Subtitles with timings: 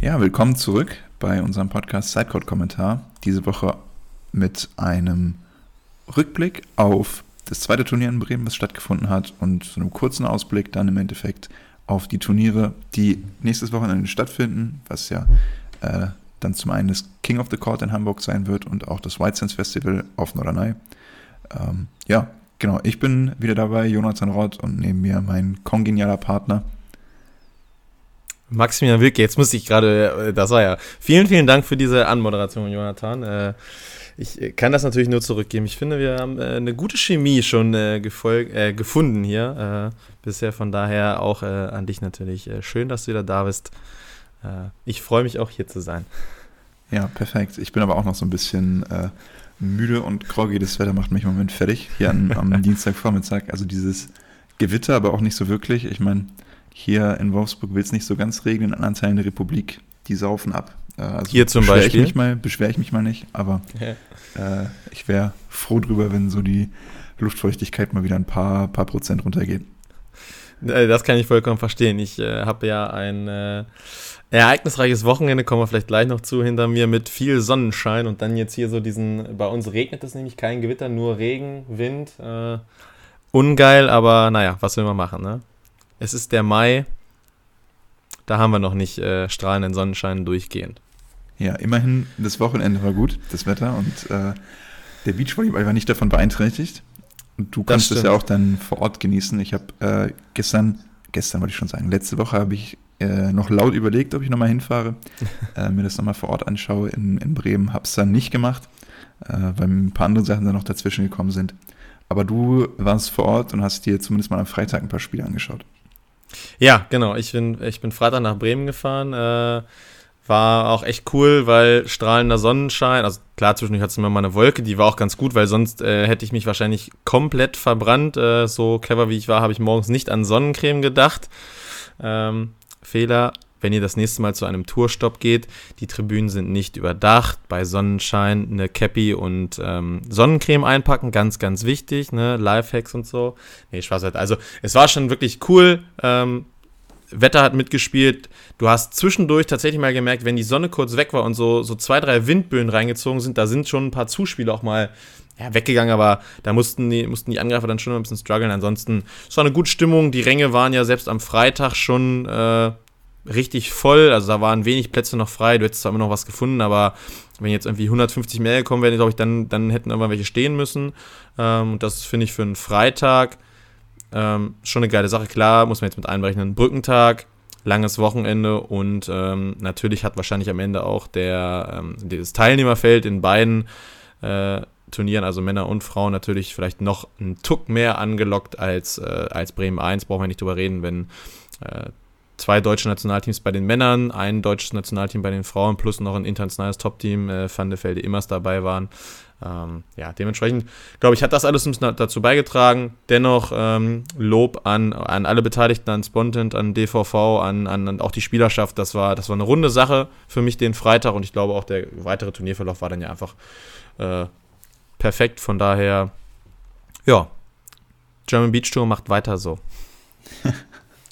[0.00, 3.02] Ja, willkommen zurück bei unserem Podcast Sidecode-Kommentar.
[3.24, 3.76] Diese Woche
[4.30, 5.34] mit einem
[6.16, 10.70] Rückblick auf das zweite Turnier in Bremen, was stattgefunden hat, und so einem kurzen Ausblick
[10.70, 11.48] dann im Endeffekt
[11.88, 15.26] auf die Turniere, die nächstes Wochenende stattfinden, was ja
[15.80, 16.06] äh,
[16.38, 19.18] dann zum einen das King of the Court in Hamburg sein wird und auch das
[19.18, 20.74] White Sands Festival auf Norderney.
[21.58, 22.28] Ähm, ja,
[22.60, 22.78] genau.
[22.84, 26.62] Ich bin wieder dabei, Jonathan Rott, und neben mir mein kongenialer Partner
[28.50, 30.76] Maximilian Wilke, jetzt muss ich gerade, äh, das war ja.
[31.00, 33.22] Vielen, vielen Dank für diese Anmoderation, Jonathan.
[33.22, 33.54] Äh,
[34.16, 35.66] ich kann das natürlich nur zurückgeben.
[35.66, 40.52] Ich finde, wir haben äh, eine gute Chemie schon gefunden hier bisher.
[40.52, 42.50] Von daher auch an dich natürlich.
[42.62, 43.70] schön, dass du wieder da bist.
[44.84, 46.04] ich freue mich auch hier zu sein.
[46.90, 47.58] Ja, perfekt.
[47.58, 48.84] Ich bin aber auch noch so ein bisschen
[49.60, 50.58] müde und groggy.
[50.58, 51.88] Das Wetter macht mich im Moment fertig.
[51.98, 53.44] Hier an, am Dienstagvormittag.
[53.50, 54.08] Also dieses
[54.58, 55.84] Gewitter, aber auch nicht so wirklich.
[55.84, 56.24] Ich meine,
[56.78, 60.52] hier in Wolfsburg will es nicht so ganz regeln, an Anteilen der Republik, die saufen
[60.52, 60.76] ab.
[60.96, 62.02] Äh, also Hier zum Beispiel.
[62.02, 66.30] Ich mich mal, beschwere ich mich mal nicht, aber äh, ich wäre froh drüber, wenn
[66.30, 66.68] so die
[67.18, 69.62] Luftfeuchtigkeit mal wieder ein paar, paar Prozent runtergeht.
[70.64, 71.98] Äh, das kann ich vollkommen verstehen.
[71.98, 73.64] Ich äh, habe ja ein äh,
[74.30, 78.36] ereignisreiches Wochenende, kommen wir vielleicht gleich noch zu, hinter mir mit viel Sonnenschein und dann
[78.36, 82.12] jetzt hier so diesen, bei uns regnet es nämlich kein Gewitter, nur Regen, Wind.
[82.20, 82.58] Äh,
[83.32, 85.40] ungeil, aber naja, was will man machen, ne?
[85.98, 86.86] Es ist der Mai.
[88.26, 90.80] Da haben wir noch nicht äh, strahlenden Sonnenschein durchgehend.
[91.38, 94.34] Ja, immerhin, das Wochenende war gut, das Wetter und äh,
[95.06, 96.82] der Beachvolleyball war nicht davon beeinträchtigt.
[97.36, 99.38] Und du kannst es ja auch dann vor Ort genießen.
[99.38, 100.80] Ich habe äh, gestern,
[101.12, 104.30] gestern wollte ich schon sagen, letzte Woche habe ich äh, noch laut überlegt, ob ich
[104.30, 104.96] nochmal hinfahre,
[105.56, 107.72] äh, mir das nochmal vor Ort anschaue in, in Bremen.
[107.72, 108.68] Habe es dann nicht gemacht,
[109.24, 111.54] äh, weil ein paar andere Sachen dann noch dazwischen gekommen sind.
[112.08, 115.24] Aber du warst vor Ort und hast dir zumindest mal am Freitag ein paar Spiele
[115.24, 115.64] angeschaut.
[116.58, 117.16] Ja, genau.
[117.16, 119.12] Ich bin, ich bin Freitag nach Bremen gefahren.
[119.12, 119.62] Äh,
[120.28, 124.34] war auch echt cool, weil strahlender Sonnenschein, also klar, zwischendurch hat es immer mal eine
[124.34, 128.16] Wolke, die war auch ganz gut, weil sonst äh, hätte ich mich wahrscheinlich komplett verbrannt.
[128.16, 131.28] Äh, so clever wie ich war, habe ich morgens nicht an Sonnencreme gedacht.
[132.00, 135.48] Ähm, Fehler wenn ihr das nächste Mal zu einem Tourstopp geht,
[135.80, 137.38] die Tribünen sind nicht überdacht.
[137.48, 142.36] Bei Sonnenschein eine Cappy und ähm, Sonnencreme einpacken, ganz, ganz wichtig, ne?
[142.36, 143.36] Lifehacks und so.
[143.70, 144.16] Nee, Spaß halt.
[144.16, 145.82] Also, es war schon wirklich cool.
[146.02, 146.46] Ähm,
[147.10, 148.28] Wetter hat mitgespielt.
[148.58, 151.74] Du hast zwischendurch tatsächlich mal gemerkt, wenn die Sonne kurz weg war und so, so
[151.74, 154.90] zwei, drei Windböen reingezogen sind, da sind schon ein paar Zuspieler auch mal
[155.38, 158.50] ja, weggegangen, aber da mussten die, mussten die Angreifer dann schon ein bisschen strugglen.
[158.50, 160.10] Ansonsten, es war eine gute Stimmung.
[160.10, 162.72] Die Ränge waren ja selbst am Freitag schon äh,
[163.32, 164.10] richtig voll.
[164.12, 165.58] Also da waren wenig Plätze noch frei.
[165.58, 166.94] Du hättest zwar immer noch was gefunden, aber
[167.40, 170.56] wenn jetzt irgendwie 150 mehr gekommen wären, glaube ich, dann, dann hätten irgendwann welche stehen
[170.56, 170.92] müssen.
[171.38, 173.38] Ähm, und das finde ich für einen Freitag
[174.12, 175.26] ähm, schon eine geile Sache.
[175.26, 176.54] Klar, muss man jetzt mit einberechnen.
[176.54, 177.26] Brückentag,
[177.64, 183.20] langes Wochenende und ähm, natürlich hat wahrscheinlich am Ende auch der, ähm, das Teilnehmerfeld in
[183.20, 183.68] beiden
[184.22, 189.26] äh, Turnieren, also Männer und Frauen, natürlich vielleicht noch einen Tuck mehr angelockt als, äh,
[189.30, 190.06] als Bremen 1.
[190.06, 191.08] Brauchen wir nicht drüber reden, wenn
[191.60, 191.90] äh,
[192.38, 196.24] zwei deutsche Nationalteams bei den Männern, ein deutsches Nationalteam bei den Frauen plus noch ein
[196.24, 198.88] internationales Top-Team, äh, Van de Immers dabei waren.
[199.44, 202.94] Ähm, ja, dementsprechend, glaube ich, hat das alles dazu beigetragen.
[203.08, 208.10] Dennoch ähm, Lob an, an alle Beteiligten, an Spontent, an DVV, an, an, an, auch
[208.10, 208.78] die Spielerschaft.
[208.78, 211.64] Das war, das war eine runde Sache für mich den Freitag und ich glaube auch
[211.64, 213.34] der weitere Turnierverlauf war dann ja einfach
[213.98, 214.26] äh,
[214.98, 215.38] perfekt.
[215.38, 216.10] Von daher,
[217.06, 217.28] ja,
[218.26, 219.58] German Beach Tour macht weiter so.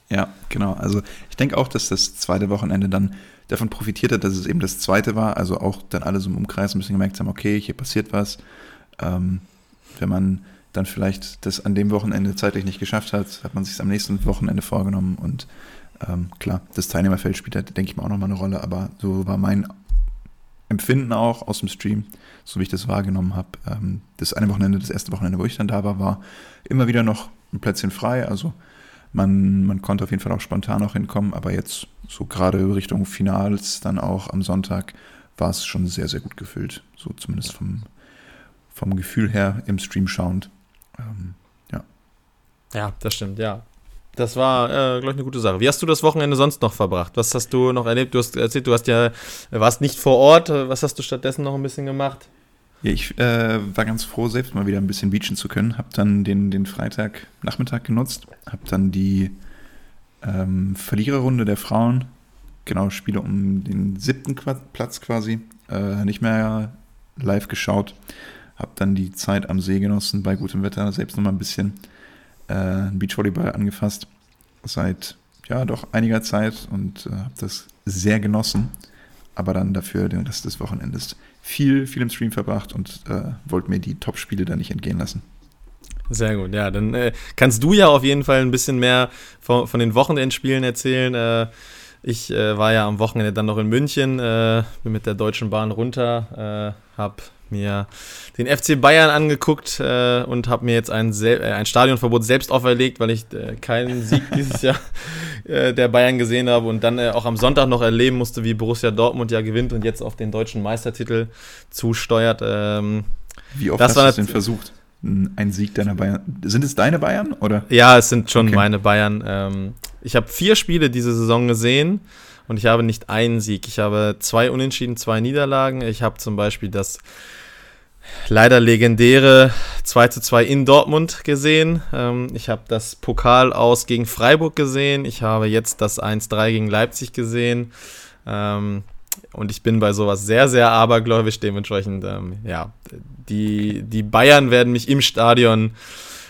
[0.08, 0.74] Ja, genau.
[0.74, 3.14] Also ich denke auch, dass das zweite Wochenende dann
[3.48, 5.36] davon profitiert hat, dass es eben das zweite war.
[5.36, 8.38] Also auch dann alle so im Umkreis ein bisschen gemerkt haben, okay, hier passiert was.
[9.00, 9.40] Ähm,
[9.98, 13.80] wenn man dann vielleicht das an dem Wochenende zeitlich nicht geschafft hat, hat man sich
[13.80, 15.16] am nächsten Wochenende vorgenommen.
[15.16, 15.46] Und
[16.06, 18.62] ähm, klar, das Teilnehmerfeld spielt da, denke ich mal, auch nochmal eine Rolle.
[18.62, 19.66] Aber so war mein
[20.68, 22.04] Empfinden auch aus dem Stream,
[22.44, 23.48] so wie ich das wahrgenommen habe.
[23.66, 26.20] Ähm, das eine Wochenende, das erste Wochenende, wo ich dann da war, war
[26.64, 28.28] immer wieder noch ein Plätzchen frei.
[28.28, 28.52] Also
[29.12, 33.06] man, man konnte auf jeden Fall auch spontan auch hinkommen, aber jetzt so gerade Richtung
[33.06, 34.94] Finals, dann auch am Sonntag,
[35.36, 36.82] war es schon sehr, sehr gut gefüllt.
[36.97, 37.82] So zumindest vom,
[38.72, 40.50] vom Gefühl her im Stream schauend.
[40.98, 41.34] Ähm,
[41.72, 41.84] ja.
[42.72, 43.62] Ja, das stimmt, ja.
[44.16, 45.60] Das war, äh, glaube ich, eine gute Sache.
[45.60, 47.12] Wie hast du das Wochenende sonst noch verbracht?
[47.16, 48.14] Was hast du noch erlebt?
[48.14, 49.10] Du hast erzählt, du hast ja,
[49.50, 50.48] warst nicht vor Ort.
[50.48, 52.28] Was hast du stattdessen noch ein bisschen gemacht?
[52.86, 55.77] Ja, ich äh, war ganz froh, selbst mal wieder ein bisschen beachen zu können.
[55.77, 59.33] Hab dann den, den Freitagnachmittag genutzt, hab dann die
[60.22, 62.04] ähm, Verliererrunde der Frauen,
[62.65, 66.74] genau, Spiele um den siebten Platz quasi, äh, nicht mehr
[67.16, 67.97] live geschaut.
[68.54, 71.72] Hab dann die Zeit am See genossen, bei gutem Wetter, selbst nochmal ein bisschen
[72.47, 74.06] äh, Beachvolleyball angefasst.
[74.62, 75.16] Seit
[75.48, 78.68] ja doch einiger Zeit und äh, habe das sehr genossen.
[79.36, 83.71] Aber dann dafür den Rest des Wochenendes viel, viel im Stream verbracht und äh, wollte
[83.71, 85.22] mir die Top-Spiele da nicht entgehen lassen.
[86.10, 86.71] Sehr gut, ja.
[86.71, 89.10] Dann äh, kannst du ja auf jeden Fall ein bisschen mehr
[89.41, 91.15] von, von den Wochenendspielen erzählen.
[91.15, 91.47] Äh,
[92.03, 95.50] ich äh, war ja am Wochenende dann noch in München, äh, bin mit der Deutschen
[95.50, 97.16] Bahn runter, äh, habe
[97.51, 97.87] mir
[98.39, 102.51] den FC Bayern angeguckt äh, und habe mir jetzt ein, Sel äh, ein Stadionverbot selbst
[102.51, 104.77] auferlegt, weil ich äh, keinen Sieg dieses Jahr
[105.45, 108.54] äh, der Bayern gesehen habe und dann äh, auch am Sonntag noch erleben musste, wie
[108.54, 111.28] Borussia Dortmund ja gewinnt und jetzt auf den deutschen Meistertitel
[111.71, 112.41] zusteuert.
[112.45, 113.04] Ähm,
[113.54, 114.72] wie oft hast du das denn versucht?
[115.03, 116.21] Ein Sieg deiner Bayern.
[116.45, 117.65] Sind es deine Bayern oder?
[117.69, 118.57] Ja, es sind schon okay.
[118.57, 119.22] meine Bayern.
[119.27, 122.01] Ähm, ich habe vier Spiele diese Saison gesehen
[122.48, 123.69] und ich habe nicht einen Sieg.
[123.69, 125.83] Ich habe zwei Unentschieden, zwei Niederlagen.
[125.83, 126.98] Ich habe zum Beispiel das
[128.28, 129.53] leider legendäre
[129.84, 131.82] 2 zu 2 in Dortmund gesehen.
[131.92, 135.04] Ähm, ich habe das Pokal aus gegen Freiburg gesehen.
[135.04, 137.72] Ich habe jetzt das 1-3 gegen Leipzig gesehen.
[138.26, 138.82] Ähm,
[139.32, 141.41] und ich bin bei sowas sehr, sehr abergläubisch.
[141.41, 142.72] Dementsprechend, ähm, ja,
[143.28, 145.72] die, die Bayern werden mich im Stadion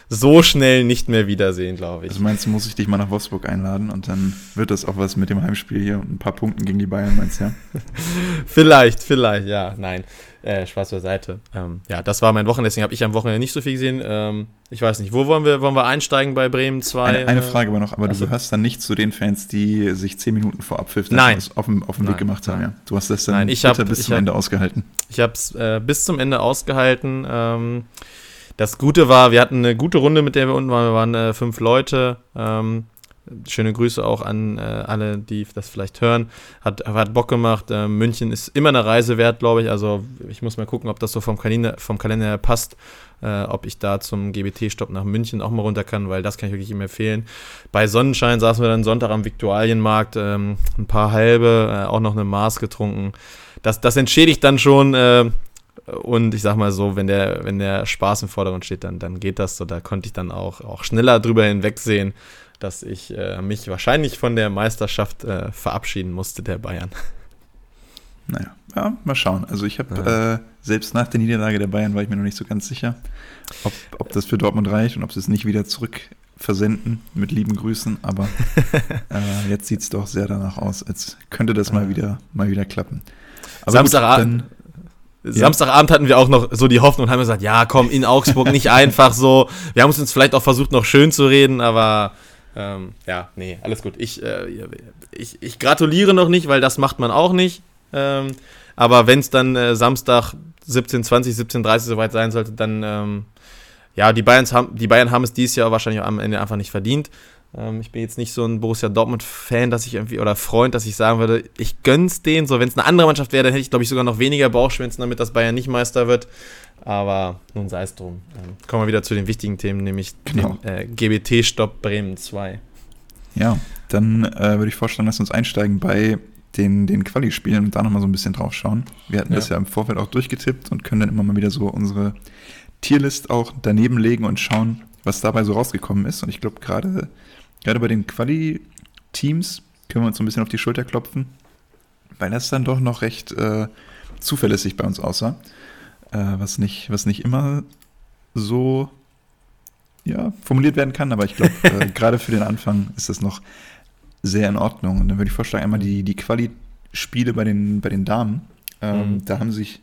[0.08, 2.12] so schnell nicht mehr wiedersehen, glaube ich.
[2.12, 4.96] Also meinst du, muss ich dich mal nach Wolfsburg einladen und dann wird das auch
[4.96, 7.54] was mit dem Heimspiel hier und ein paar Punkten gegen die Bayern, meinst du, ja?
[8.46, 10.04] vielleicht, vielleicht, ja, nein.
[10.46, 11.40] Äh, Spaß beiseite.
[11.52, 14.00] Ähm, ja, das war mein Wochenende, deswegen habe ich am Wochenende nicht so viel gesehen.
[14.04, 17.02] Ähm, ich weiß nicht, wo wollen wir, wollen wir einsteigen bei Bremen 2?
[17.02, 19.90] Eine, eine, Frage aber noch, aber also, du gehörst dann nicht zu den Fans, die
[19.94, 21.08] sich zehn Minuten vor Abpfiff
[21.56, 22.62] auf dem, auf dem Weg gemacht haben.
[22.62, 22.72] Ja.
[22.86, 24.84] Du hast das dann nein, ich hab, bis ich zum hab, Ende ausgehalten.
[25.08, 27.26] Ich habe es äh, bis zum Ende ausgehalten.
[27.28, 27.84] Ähm,
[28.56, 30.86] das Gute war, wir hatten eine gute Runde, mit der wir unten waren.
[30.86, 32.18] Wir waren äh, fünf Leute.
[32.36, 32.84] Ähm,
[33.48, 36.30] Schöne Grüße auch an äh, alle, die das vielleicht hören.
[36.60, 37.70] Hat, hat Bock gemacht.
[37.70, 39.70] Äh, München ist immer eine Reise wert, glaube ich.
[39.70, 42.76] Also ich muss mal gucken, ob das so vom Kalender, vom Kalender her passt.
[43.22, 46.50] Äh, ob ich da zum GBT-Stopp nach München auch mal runter kann, weil das kann
[46.50, 47.26] ich wirklich ihm empfehlen.
[47.72, 52.12] Bei Sonnenschein saßen wir dann Sonntag am Viktualienmarkt, ähm, ein paar halbe, äh, auch noch
[52.12, 53.12] eine Maß getrunken.
[53.62, 54.92] Das, das entschädigt dann schon.
[54.92, 55.30] Äh,
[55.86, 59.18] und ich sag mal so, wenn der, wenn der Spaß im Vordergrund steht, dann, dann
[59.18, 59.64] geht das so.
[59.64, 62.12] Da konnte ich dann auch, auch schneller drüber hinwegsehen
[62.58, 66.90] dass ich äh, mich wahrscheinlich von der Meisterschaft äh, verabschieden musste, der Bayern.
[68.28, 69.44] Naja, ja, mal schauen.
[69.44, 70.34] Also ich habe ja.
[70.34, 72.96] äh, selbst nach der Niederlage der Bayern war ich mir noch nicht so ganz sicher,
[73.62, 76.00] ob, ob das für Dortmund reicht und ob sie es nicht wieder zurück
[76.36, 78.28] versenden mit lieben Grüßen, aber
[79.10, 82.64] äh, jetzt sieht es doch sehr danach aus, als könnte das mal wieder mal wieder
[82.64, 83.00] klappen.
[83.62, 84.44] Aber Samstagabend,
[85.24, 85.32] ja.
[85.32, 88.52] Samstagabend hatten wir auch noch so die Hoffnung und haben gesagt, ja, komm, in Augsburg
[88.52, 89.48] nicht einfach so.
[89.74, 92.12] Wir haben uns vielleicht auch versucht, noch schön zu reden, aber
[92.56, 93.94] ähm, ja, nee, alles gut.
[93.98, 94.46] Ich, äh,
[95.12, 97.62] ich, ich gratuliere noch nicht, weil das macht man auch nicht.
[97.92, 98.28] Ähm,
[98.76, 100.32] aber wenn es dann äh, Samstag
[100.68, 103.24] 17.20, 17.30 soweit sein sollte, dann, ähm,
[103.94, 106.70] ja, die, Bayerns haben, die Bayern haben es dieses Jahr wahrscheinlich am Ende einfach nicht
[106.70, 107.10] verdient.
[107.54, 110.86] Ähm, ich bin jetzt nicht so ein Borussia Dortmund-Fan, dass ich irgendwie, oder Freund, dass
[110.86, 112.46] ich sagen würde, ich gönn's denen.
[112.46, 114.48] So, wenn es eine andere Mannschaft wäre, dann hätte ich, glaube ich, sogar noch weniger
[114.48, 116.26] Bauchschmerzen damit, dass Bayern nicht Meister wird.
[116.86, 118.22] Aber nun sei es drum.
[118.36, 120.56] Ähm, kommen wir wieder zu den wichtigen Themen, nämlich genau.
[120.62, 122.60] dem äh, GBT-Stopp Bremen 2.
[123.34, 126.18] Ja, dann äh, würde ich vorschlagen, lass uns einsteigen bei
[126.56, 128.84] den, den Quali-Spielen und da nochmal so ein bisschen drauf schauen.
[129.08, 129.40] Wir hatten ja.
[129.40, 132.14] das ja im Vorfeld auch durchgetippt und können dann immer mal wieder so unsere
[132.82, 136.22] Tierlist auch daneben legen und schauen, was dabei so rausgekommen ist.
[136.22, 137.08] Und ich glaube, gerade
[137.64, 141.26] gerade bei den Quali-Teams können wir uns so ein bisschen auf die Schulter klopfen,
[142.20, 143.66] weil das dann doch noch recht äh,
[144.20, 145.36] zuverlässig bei uns aussah
[146.12, 147.62] äh, was, nicht, was nicht immer
[148.34, 148.90] so
[150.04, 153.40] ja, formuliert werden kann, aber ich glaube, äh, gerade für den Anfang ist das noch
[154.22, 155.00] sehr in Ordnung.
[155.00, 158.42] Und dann würde ich vorschlagen, einmal die, die Quali-Spiele bei den, bei den Damen.
[158.80, 159.24] Ähm, mhm.
[159.24, 159.80] Da haben sich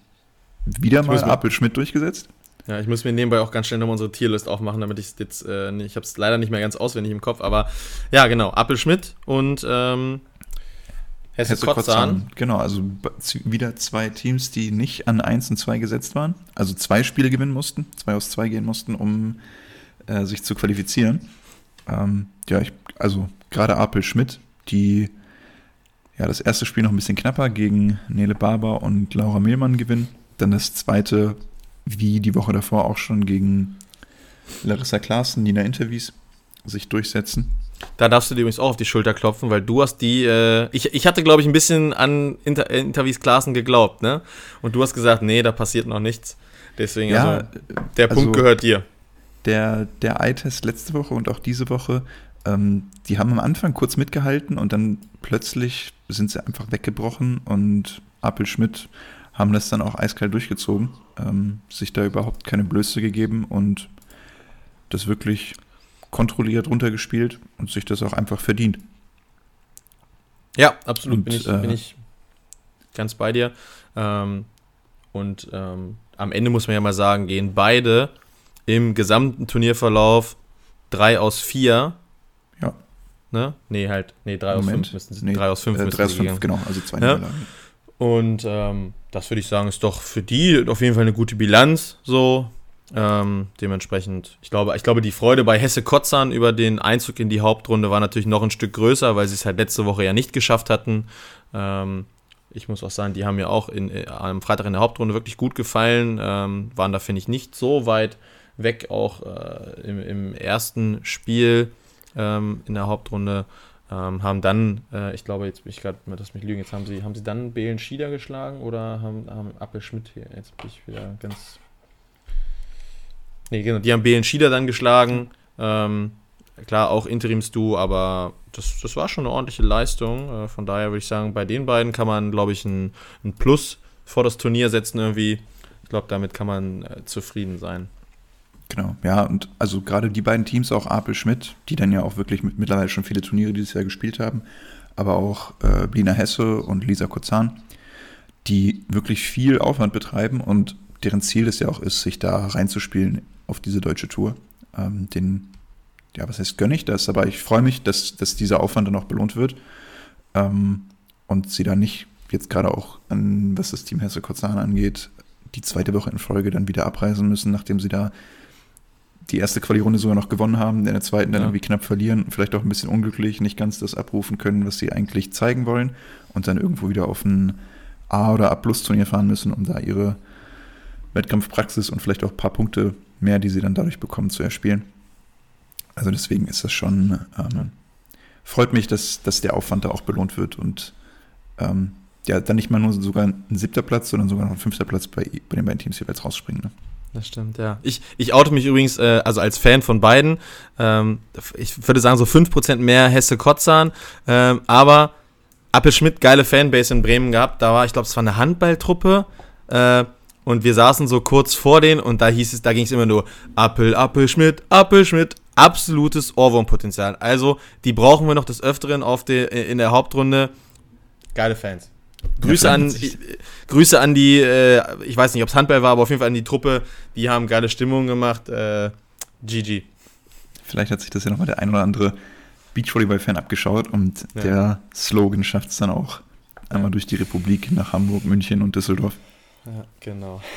[0.65, 2.30] wieder ich mal Apel Schmidt durchgesetzt.
[2.68, 5.15] Ja, ich muss mir nebenbei auch ganz schnell nochmal unsere Tierlist aufmachen, damit ich es
[5.20, 7.68] jetzt, äh, ich habe es leider nicht mehr ganz auswendig im Kopf, aber
[8.12, 10.22] ja, genau, Apel Schmidt und ähm,
[11.36, 12.28] Hesse, Hesse Kotzahn.
[12.36, 12.84] Genau, also
[13.44, 16.36] wieder zwei Teams, die nicht an 1 und 2 gesetzt waren.
[16.54, 19.40] Also zwei Spiele gewinnen mussten, zwei aus zwei gehen mussten, um
[20.06, 21.22] äh, sich zu qualifizieren.
[21.88, 25.10] Ähm, ja, ich, also gerade Apel Schmidt, die
[26.18, 30.08] ja das erste Spiel noch ein bisschen knapper gegen Nele Barber und Laura Mehlmann gewinnen.
[30.38, 31.36] Dann das zweite,
[31.86, 33.78] wie die Woche davor auch schon gegen
[34.63, 36.13] Larissa Klaassen, Nina Interviews
[36.66, 37.50] sich durchsetzen.
[37.98, 40.70] Da darfst du dir übrigens auch auf die Schulter klopfen, weil du hast die, äh,
[40.72, 44.22] ich, ich hatte glaube ich ein bisschen an Inter Interviews Klassen geglaubt, ne?
[44.62, 46.38] Und du hast gesagt, nee, da passiert noch nichts.
[46.78, 47.48] Deswegen, ja, also,
[47.98, 48.84] der also Punkt gehört dir.
[49.46, 52.04] Der, der Eye-Test letzte Woche und auch diese Woche,
[52.46, 58.02] ähm, die haben am Anfang kurz mitgehalten und dann plötzlich sind sie einfach weggebrochen und
[58.22, 58.88] Apel Schmidt
[59.34, 63.90] haben das dann auch eiskalt durchgezogen, ähm, sich da überhaupt keine Blöße gegeben und
[64.90, 65.56] das wirklich
[66.13, 68.77] kontrolliert runtergespielt und sich das auch einfach verdient.
[70.55, 71.17] Ja, absolut.
[71.17, 71.96] Und, bin, ich, äh, bin ich
[72.93, 73.51] ganz bei dir.
[73.96, 74.46] Ähm,
[75.12, 78.10] und ähm, am Ende muss man ja mal sagen, gehen beide
[78.67, 80.38] im gesamten Turnierverlauf
[80.91, 81.93] 3 aus 4.
[82.62, 82.74] Ja.
[83.32, 83.55] Ne?
[83.70, 85.34] Nee, halt, nee, 3 aus 5 müssten sie.
[85.34, 87.20] 3 aus 5 äh, 3 aus 5, genau, also zwei ja?
[87.98, 91.36] Und ähm, das würde ich sagen, ist doch für die auf jeden Fall eine gute
[91.36, 91.98] Bilanz.
[92.03, 92.51] So.
[92.96, 97.30] Ähm, dementsprechend, ich glaube, ich glaube, die Freude bei Hesse Kotzan über den Einzug in
[97.30, 100.14] die Hauptrunde war natürlich noch ein Stück größer, weil sie es halt letzte Woche ja
[100.14, 101.08] nicht geschafft hatten.
[101.54, 102.06] Ähm,
[102.52, 105.14] ich muss auch sagen, die haben mir auch in, äh, am Freitag in der Hauptrunde
[105.14, 106.20] wirklich gut gefallen.
[106.22, 108.18] Ähm, waren da, finde ich, nicht so weit
[108.58, 111.72] weg, auch äh, im, im, ersten Spiel
[112.16, 113.46] ähm, in der Hauptrunde.
[113.92, 116.86] Ähm, haben dann, äh, ich glaube, jetzt bin ich gerade, das mich lügen, jetzt haben
[116.86, 120.28] sie, haben sie dann Belen Schieder geschlagen oder haben, haben Appel Schmidt hier?
[120.36, 121.60] Jetzt bin ich wieder ganz.
[123.53, 125.29] Nee, genau, die haben Belen Schieder dann geschlagen.
[125.60, 126.13] Ähm,
[126.65, 130.45] klar, auch Interimsdu, aber das, das war schon eine ordentliche Leistung.
[130.45, 132.93] Äh, von daher würde ich sagen, bei den beiden kann man, glaube ich, ein,
[133.24, 135.38] ein Plus vor das Turnier setzen irgendwie.
[135.83, 137.89] Ich glaube, damit kann man äh, zufrieden sein.
[138.69, 142.17] Genau, ja, und also gerade die beiden Teams, auch Apel Schmidt, die dann ja auch
[142.17, 144.41] wirklich mit, mittlerweile schon viele Turniere dieses Jahr gespielt haben,
[144.95, 147.62] aber auch äh, Blina Hesse und Lisa Kozan,
[148.48, 153.22] die wirklich viel Aufwand betreiben und deren Ziel es ja auch ist, sich da reinzuspielen
[153.48, 154.36] auf diese deutsche Tour.
[154.78, 155.50] Ähm, den,
[156.16, 158.96] ja, was heißt gönne ich das, aber ich freue mich, dass, dass dieser Aufwand dann
[158.96, 159.56] auch belohnt wird
[160.34, 160.84] ähm,
[161.28, 165.10] und sie da nicht jetzt gerade auch an, was das Team Hesse Kozan angeht,
[165.56, 168.12] die zweite Woche in Folge dann wieder abreisen müssen, nachdem sie da
[169.30, 171.48] die erste Quali-Runde sogar noch gewonnen haben, in der zweiten dann ja.
[171.48, 174.92] irgendwie knapp verlieren, vielleicht auch ein bisschen unglücklich, nicht ganz das abrufen können, was sie
[174.92, 175.92] eigentlich zeigen wollen
[176.34, 177.54] und dann irgendwo wieder auf ein
[178.10, 180.18] A- oder A-Plus-Turnier fahren müssen, um da ihre
[181.14, 184.84] Wettkampfpraxis und vielleicht auch ein paar Punkte mehr, die sie dann dadurch bekommen, zu erspielen.
[185.96, 187.72] Also deswegen ist das schon, ähm,
[188.44, 190.94] freut mich, dass, dass der Aufwand da auch belohnt wird und
[191.60, 191.94] ähm,
[192.27, 195.08] ja, dann nicht mal nur sogar ein siebter Platz, sondern sogar noch ein fünfter Platz
[195.08, 196.62] bei, bei den beiden Teams jeweils rausspringen.
[196.63, 196.72] Ne?
[197.13, 197.77] Das stimmt, ja.
[197.84, 200.39] Ich, ich oute mich übrigens, äh, also als Fan von beiden.
[200.80, 201.20] Ähm,
[201.56, 203.92] ich würde sagen, so 5% mehr Hesse Kotzahn.
[204.25, 205.12] Ähm, aber
[205.72, 207.62] Appel Schmidt, geile Fanbase in Bremen gehabt.
[207.62, 209.25] Da war, ich glaube, es war eine Handballtruppe.
[209.68, 210.06] Äh,
[210.46, 213.06] und wir saßen so kurz vor denen und da hieß es, da ging es immer
[213.06, 215.36] nur Appel, Appel Schmidt, Appel Schmidt.
[215.56, 217.16] Absolutes Ohrwurmpotenzial.
[217.18, 220.50] Also, die brauchen wir noch des Öfteren auf de, in der Hauptrunde.
[221.36, 221.92] Geile Fans.
[222.42, 222.94] Grüße an,
[223.68, 226.28] Grüße an die, äh, ich weiß nicht, ob es Handball war, aber auf jeden Fall
[226.28, 226.82] an die Truppe.
[227.16, 228.50] Die haben geile Stimmung gemacht.
[228.50, 228.90] Äh,
[229.44, 229.84] GG.
[230.64, 232.14] Vielleicht hat sich das ja nochmal der ein oder andere
[232.74, 234.42] Beachvolleyball-Fan abgeschaut und ja.
[234.42, 236.22] der Slogan schafft es dann auch
[236.70, 239.14] einmal durch die Republik nach Hamburg, München und Düsseldorf.
[239.65, 240.41] Ja, genau.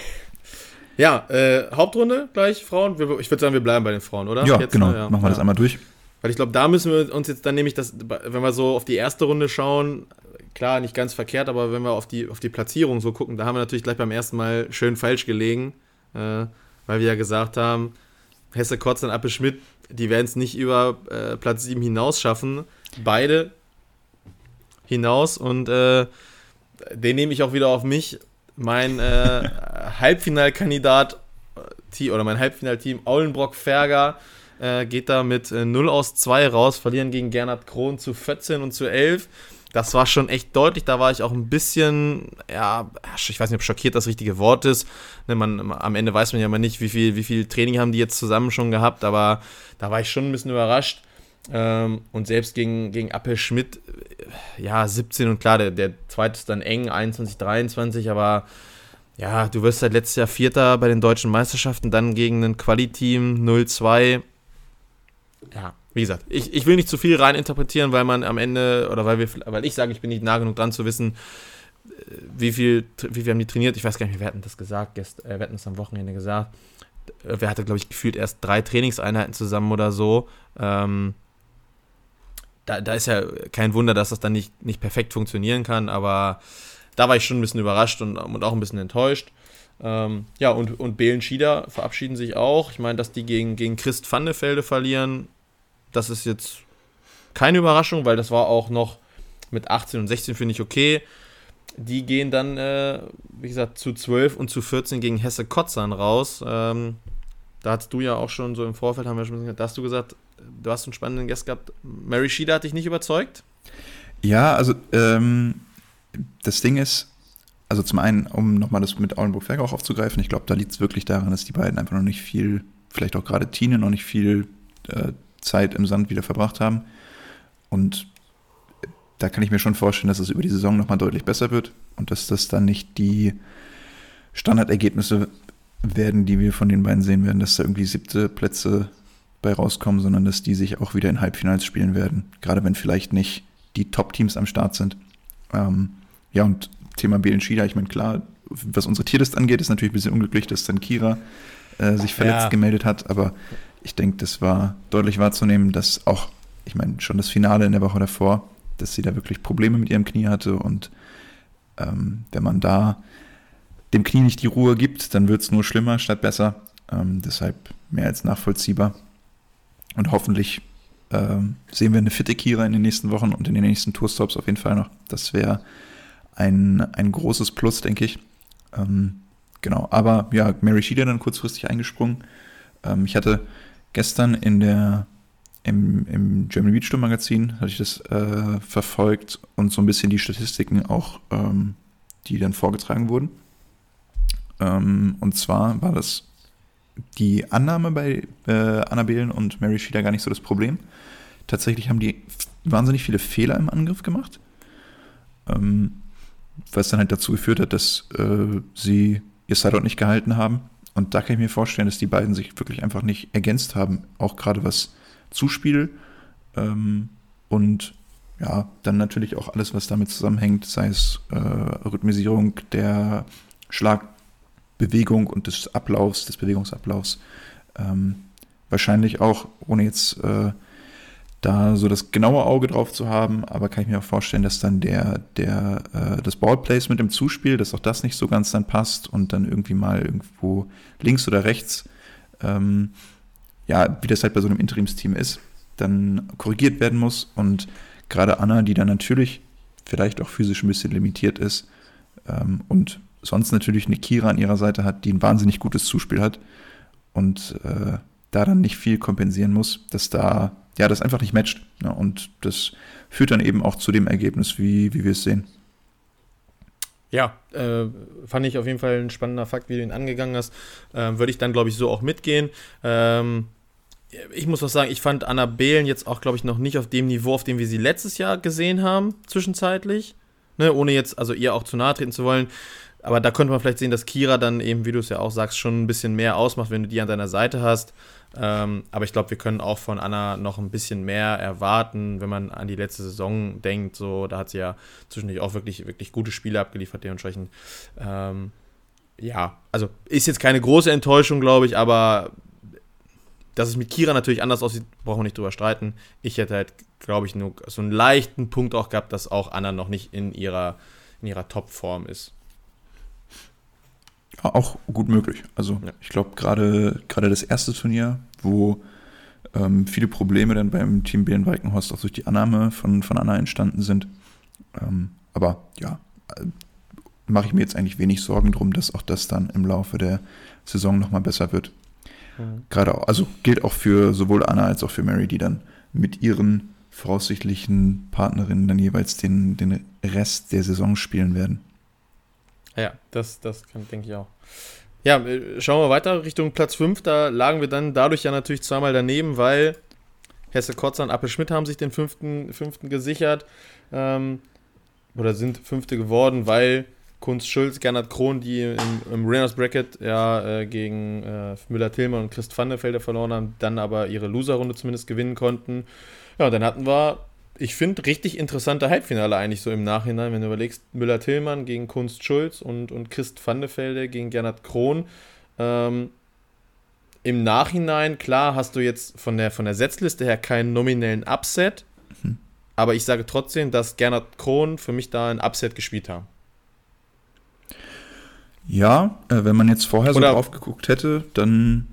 [0.98, 2.94] Ja, äh, Hauptrunde gleich, Frauen.
[3.20, 4.46] Ich würde sagen, wir bleiben bei den Frauen, oder?
[4.46, 4.92] Ja, Jetzt, genau.
[4.92, 5.78] Ja, Machen wir das einmal durch.
[6.22, 8.84] Weil ich glaube, da müssen wir uns jetzt dann nämlich, das, wenn wir so auf
[8.86, 10.06] die erste Runde schauen,
[10.54, 13.44] klar, nicht ganz verkehrt, aber wenn wir auf die, auf die Platzierung so gucken, da
[13.44, 15.74] haben wir natürlich gleich beim ersten Mal schön falsch gelegen,
[16.14, 16.46] äh,
[16.86, 17.92] weil wir ja gesagt haben,
[18.54, 19.60] Hesse, Kotz und Appe Schmidt,
[19.90, 22.64] die werden es nicht über äh, Platz 7 hinaus schaffen.
[23.04, 23.52] Beide
[24.86, 26.06] hinaus und äh,
[26.92, 28.18] den nehme ich auch wieder auf mich.
[28.56, 29.48] Mein äh,
[30.00, 31.20] Halbfinalkandidat
[32.00, 34.18] äh, oder mein Halbfinalteam Aulenbrock-Ferger
[34.58, 38.72] äh, geht da mit 0 aus 2 raus, verlieren gegen Gernot Krohn zu 14 und
[38.72, 39.28] zu 11
[39.76, 40.84] das war schon echt deutlich.
[40.84, 44.64] Da war ich auch ein bisschen, ja, ich weiß nicht, ob schockiert das richtige Wort
[44.64, 44.88] ist.
[45.26, 47.92] Ne, man, am Ende weiß man ja mal nicht, wie viel, wie viel Training haben
[47.92, 49.42] die jetzt zusammen schon gehabt, aber
[49.76, 51.02] da war ich schon ein bisschen überrascht.
[51.52, 53.80] Ähm, und selbst gegen, gegen Appel Schmidt,
[54.58, 58.46] äh, ja, 17 und klar, der, der zweite ist dann eng, 21, 23, aber
[59.16, 63.46] ja, du wirst seit letztes Jahr Vierter bei den deutschen Meisterschaften, dann gegen ein Quali-Team
[63.48, 64.22] 0-2.
[65.54, 69.04] Ja, wie gesagt, ich, ich will nicht zu viel reininterpretieren, weil man am Ende, oder
[69.04, 71.14] weil wir, weil ich sage, ich bin nicht nah genug dran zu wissen,
[71.86, 73.76] äh, wie viel, wie viel haben die trainiert.
[73.76, 76.12] Ich weiß gar nicht, wir hatten das gesagt, gest, äh, wir hatten das am Wochenende
[76.12, 76.54] gesagt.
[77.24, 80.28] Äh, wir hatten, glaube ich, gefühlt erst drei Trainingseinheiten zusammen oder so.
[80.58, 81.14] Ähm,
[82.66, 86.40] da, da ist ja kein Wunder, dass das dann nicht, nicht perfekt funktionieren kann, aber
[86.96, 89.28] da war ich schon ein bisschen überrascht und, und auch ein bisschen enttäuscht.
[89.80, 92.70] Ähm, ja, und, und Belen Schieder verabschieden sich auch.
[92.72, 95.28] Ich meine, dass die gegen, gegen Christ Vandefelde verlieren,
[95.92, 96.58] das ist jetzt
[97.34, 98.98] keine Überraschung, weil das war auch noch
[99.50, 101.02] mit 18 und 16 finde ich okay.
[101.76, 106.42] Die gehen dann, äh, wie gesagt, zu 12 und zu 14 gegen Hesse Kotzern raus.
[106.46, 106.96] Ähm,
[107.62, 109.76] da hast du ja auch schon so im Vorfeld, haben wir schon gesagt, da hast
[109.76, 110.16] du gesagt,
[110.62, 111.72] du hast einen spannenden Gast gehabt.
[111.82, 113.44] Mary Sheeda hat dich nicht überzeugt?
[114.22, 115.60] Ja, also ähm,
[116.42, 117.12] das Ding ist,
[117.68, 120.80] also zum einen, um nochmal das mit Aulenburg-Ferg auch aufzugreifen, ich glaube, da liegt es
[120.80, 124.04] wirklich daran, dass die beiden einfach noch nicht viel, vielleicht auch gerade Tine, noch nicht
[124.04, 124.46] viel
[124.88, 126.82] äh, Zeit im Sand wieder verbracht haben.
[127.68, 128.06] Und
[129.18, 131.72] da kann ich mir schon vorstellen, dass es über die Saison nochmal deutlich besser wird
[131.96, 133.34] und dass das dann nicht die
[134.32, 135.28] Standardergebnisse
[135.82, 138.90] werden, die wir von den beiden sehen werden, dass da irgendwie siebte Plätze
[139.46, 142.24] bei rauskommen, sondern dass die sich auch wieder in Halbfinals spielen werden.
[142.40, 143.44] Gerade wenn vielleicht nicht
[143.76, 144.96] die Top-Teams am Start sind.
[145.54, 145.90] Ähm,
[146.32, 149.94] ja, und Thema Belen Schieder, ich meine, klar, was unsere Tierlist angeht, ist natürlich ein
[149.94, 151.18] bisschen unglücklich, dass dann Kira
[151.78, 152.48] äh, sich verletzt ja.
[152.48, 153.34] gemeldet hat, aber
[153.84, 156.28] ich denke, das war deutlich wahrzunehmen, dass auch,
[156.64, 158.48] ich meine, schon das Finale in der Woche davor,
[158.78, 160.90] dass sie da wirklich Probleme mit ihrem Knie hatte und
[161.78, 163.02] ähm, wenn man da
[163.92, 166.56] dem Knie nicht die Ruhe gibt, dann wird es nur schlimmer statt besser.
[166.90, 167.54] Ähm, deshalb
[167.90, 168.94] mehr als nachvollziehbar.
[169.96, 170.62] Und hoffentlich
[171.10, 174.36] ähm, sehen wir eine fitte Kira in den nächsten Wochen und in den nächsten Tourstops
[174.36, 174.90] auf jeden Fall noch.
[175.08, 175.60] Das wäre
[176.34, 178.18] ein, ein großes Plus, denke ich.
[178.76, 179.20] Ähm,
[179.62, 182.24] genau, aber ja, Mary Sheeder dann kurzfristig eingesprungen.
[182.82, 183.40] Ähm, ich hatte
[183.92, 185.06] gestern in der
[185.62, 190.10] im, im German Beach Tour Magazin hatte ich das äh, verfolgt und so ein bisschen
[190.10, 191.74] die Statistiken auch, ähm,
[192.28, 193.30] die dann vorgetragen wurden.
[194.60, 196.28] Ähm, und zwar war das
[197.18, 200.78] die Annahme bei äh, Annabelen und Mary Sheila gar nicht so das Problem.
[201.46, 202.22] Tatsächlich haben die
[202.64, 204.40] wahnsinnig viele Fehler im Angriff gemacht.
[205.48, 206.02] Ähm,
[206.72, 210.60] was dann halt dazu geführt hat, dass äh, sie ihr Sideout nicht gehalten haben.
[210.94, 214.04] Und da kann ich mir vorstellen, dass die beiden sich wirklich einfach nicht ergänzt haben,
[214.18, 214.94] auch gerade was
[215.30, 215.90] Zuspiel
[216.56, 217.10] ähm,
[217.48, 217.94] und
[218.38, 223.24] ja, dann natürlich auch alles, was damit zusammenhängt, sei es äh, Rhythmisierung der
[224.76, 227.18] Schlagbewegung und des Ablaufs, des Bewegungsablaufs.
[227.78, 228.16] Ähm,
[228.70, 230.52] wahrscheinlich auch, ohne jetzt äh,
[231.40, 234.58] da so das genaue Auge drauf zu haben, aber kann ich mir auch vorstellen, dass
[234.58, 238.64] dann der, der, äh, das Ballplacement im Zuspiel, dass auch das nicht so ganz dann
[238.64, 240.66] passt und dann irgendwie mal irgendwo
[241.00, 241.84] links oder rechts,
[242.40, 242.90] ähm,
[243.66, 245.40] ja, wie das halt bei so einem Interimsteam ist,
[245.76, 247.68] dann korrigiert werden muss und
[248.08, 249.42] gerade Anna, die dann natürlich
[249.84, 251.68] vielleicht auch physisch ein bisschen limitiert ist
[252.28, 256.20] ähm, und sonst natürlich eine Kira an ihrer Seite hat, die ein wahnsinnig gutes Zuspiel
[256.20, 256.38] hat
[257.12, 257.98] und äh,
[258.30, 261.60] da dann nicht viel kompensieren muss, dass da ja, das einfach nicht matcht.
[261.82, 262.72] Ja, und das
[263.08, 265.46] führt dann eben auch zu dem Ergebnis, wie, wie wir es sehen.
[267.10, 267.86] Ja, äh,
[268.26, 270.52] fand ich auf jeden Fall ein spannender Fakt, wie du ihn angegangen hast.
[270.92, 272.50] Äh, Würde ich dann, glaube ich, so auch mitgehen.
[272.82, 273.46] Ähm,
[274.32, 276.88] ich muss was sagen, ich fand Anna Behlen jetzt auch, glaube ich, noch nicht auf
[276.88, 280.14] dem Niveau, auf dem wir sie letztes Jahr gesehen haben, zwischenzeitlich.
[280.58, 282.48] Ne, ohne jetzt, also ihr auch zu nahe treten zu wollen.
[283.06, 285.30] Aber da könnte man vielleicht sehen, dass Kira dann eben, wie du es ja auch
[285.30, 287.94] sagst, schon ein bisschen mehr ausmacht, wenn du die an deiner Seite hast.
[288.36, 292.28] Ähm, aber ich glaube, wir können auch von Anna noch ein bisschen mehr erwarten, wenn
[292.28, 293.94] man an die letzte Saison denkt.
[293.94, 294.76] So, da hat sie ja
[295.08, 297.48] zwischendurch auch wirklich, wirklich gute Spiele abgeliefert, dementsprechend.
[297.96, 298.50] Ähm,
[299.20, 302.32] ja, also ist jetzt keine große Enttäuschung, glaube ich, aber
[303.54, 305.94] dass es mit Kira natürlich anders aussieht, brauchen wir nicht drüber streiten.
[306.22, 309.70] Ich hätte halt, glaube ich, nur so einen leichten Punkt auch gehabt, dass auch Anna
[309.70, 310.76] noch nicht in ihrer,
[311.22, 312.32] in ihrer Topform ist.
[314.42, 315.42] Ja, auch gut möglich.
[315.54, 315.92] Also ja.
[316.00, 318.82] ich glaube, gerade das erste Turnier, wo
[319.54, 323.36] ähm, viele Probleme dann beim Team BN Weikenhorst auch durch die Annahme von, von Anna
[323.36, 324.06] entstanden sind.
[324.80, 325.98] Ähm, aber ja,
[326.36, 326.44] äh,
[327.26, 330.20] mache ich mir jetzt eigentlich wenig Sorgen drum, dass auch das dann im Laufe der
[330.64, 331.72] Saison nochmal besser wird.
[332.38, 332.62] Mhm.
[332.70, 335.60] Gerade auch, also gilt auch für sowohl Anna als auch für Mary, die dann
[335.92, 341.60] mit ihren voraussichtlichen Partnerinnen dann jeweils den, den Rest der Saison spielen werden.
[342.76, 344.26] Ja, das, das denke ich auch.
[345.04, 347.02] Ja, äh, schauen wir weiter Richtung Platz 5.
[347.02, 349.76] Da lagen wir dann dadurch ja natürlich zweimal daneben, weil
[350.50, 353.46] Hesse Kotzer und Appel Schmidt haben sich den fünften, fünften gesichert.
[353.92, 354.40] Ähm,
[355.14, 356.86] oder sind fünfte geworden, weil
[357.20, 362.30] Kunst Schulz, Gernot Krohn, die im, im Winners Bracket ja äh, gegen äh, Müller-Tillmann und
[362.30, 365.86] Christ Vanderfelder verloren haben, dann aber ihre Loser-Runde zumindest gewinnen konnten.
[366.38, 367.25] Ja, dann hatten wir
[367.58, 372.24] ich finde, richtig interessante Halbfinale eigentlich so im Nachhinein, wenn du überlegst, Müller-Tillmann gegen Kunst
[372.24, 375.06] Schulz und, und Christ Vandefelde gegen Gernot Krohn.
[375.58, 376.10] Ähm,
[377.22, 381.84] Im Nachhinein, klar, hast du jetzt von der, von der Setzliste her keinen nominellen Upset,
[382.22, 382.38] mhm.
[382.76, 386.26] aber ich sage trotzdem, dass Gernot Krohn für mich da ein Upset gespielt haben.
[388.68, 391.86] Ja, äh, wenn man jetzt vorher so oder, drauf geguckt hätte, dann.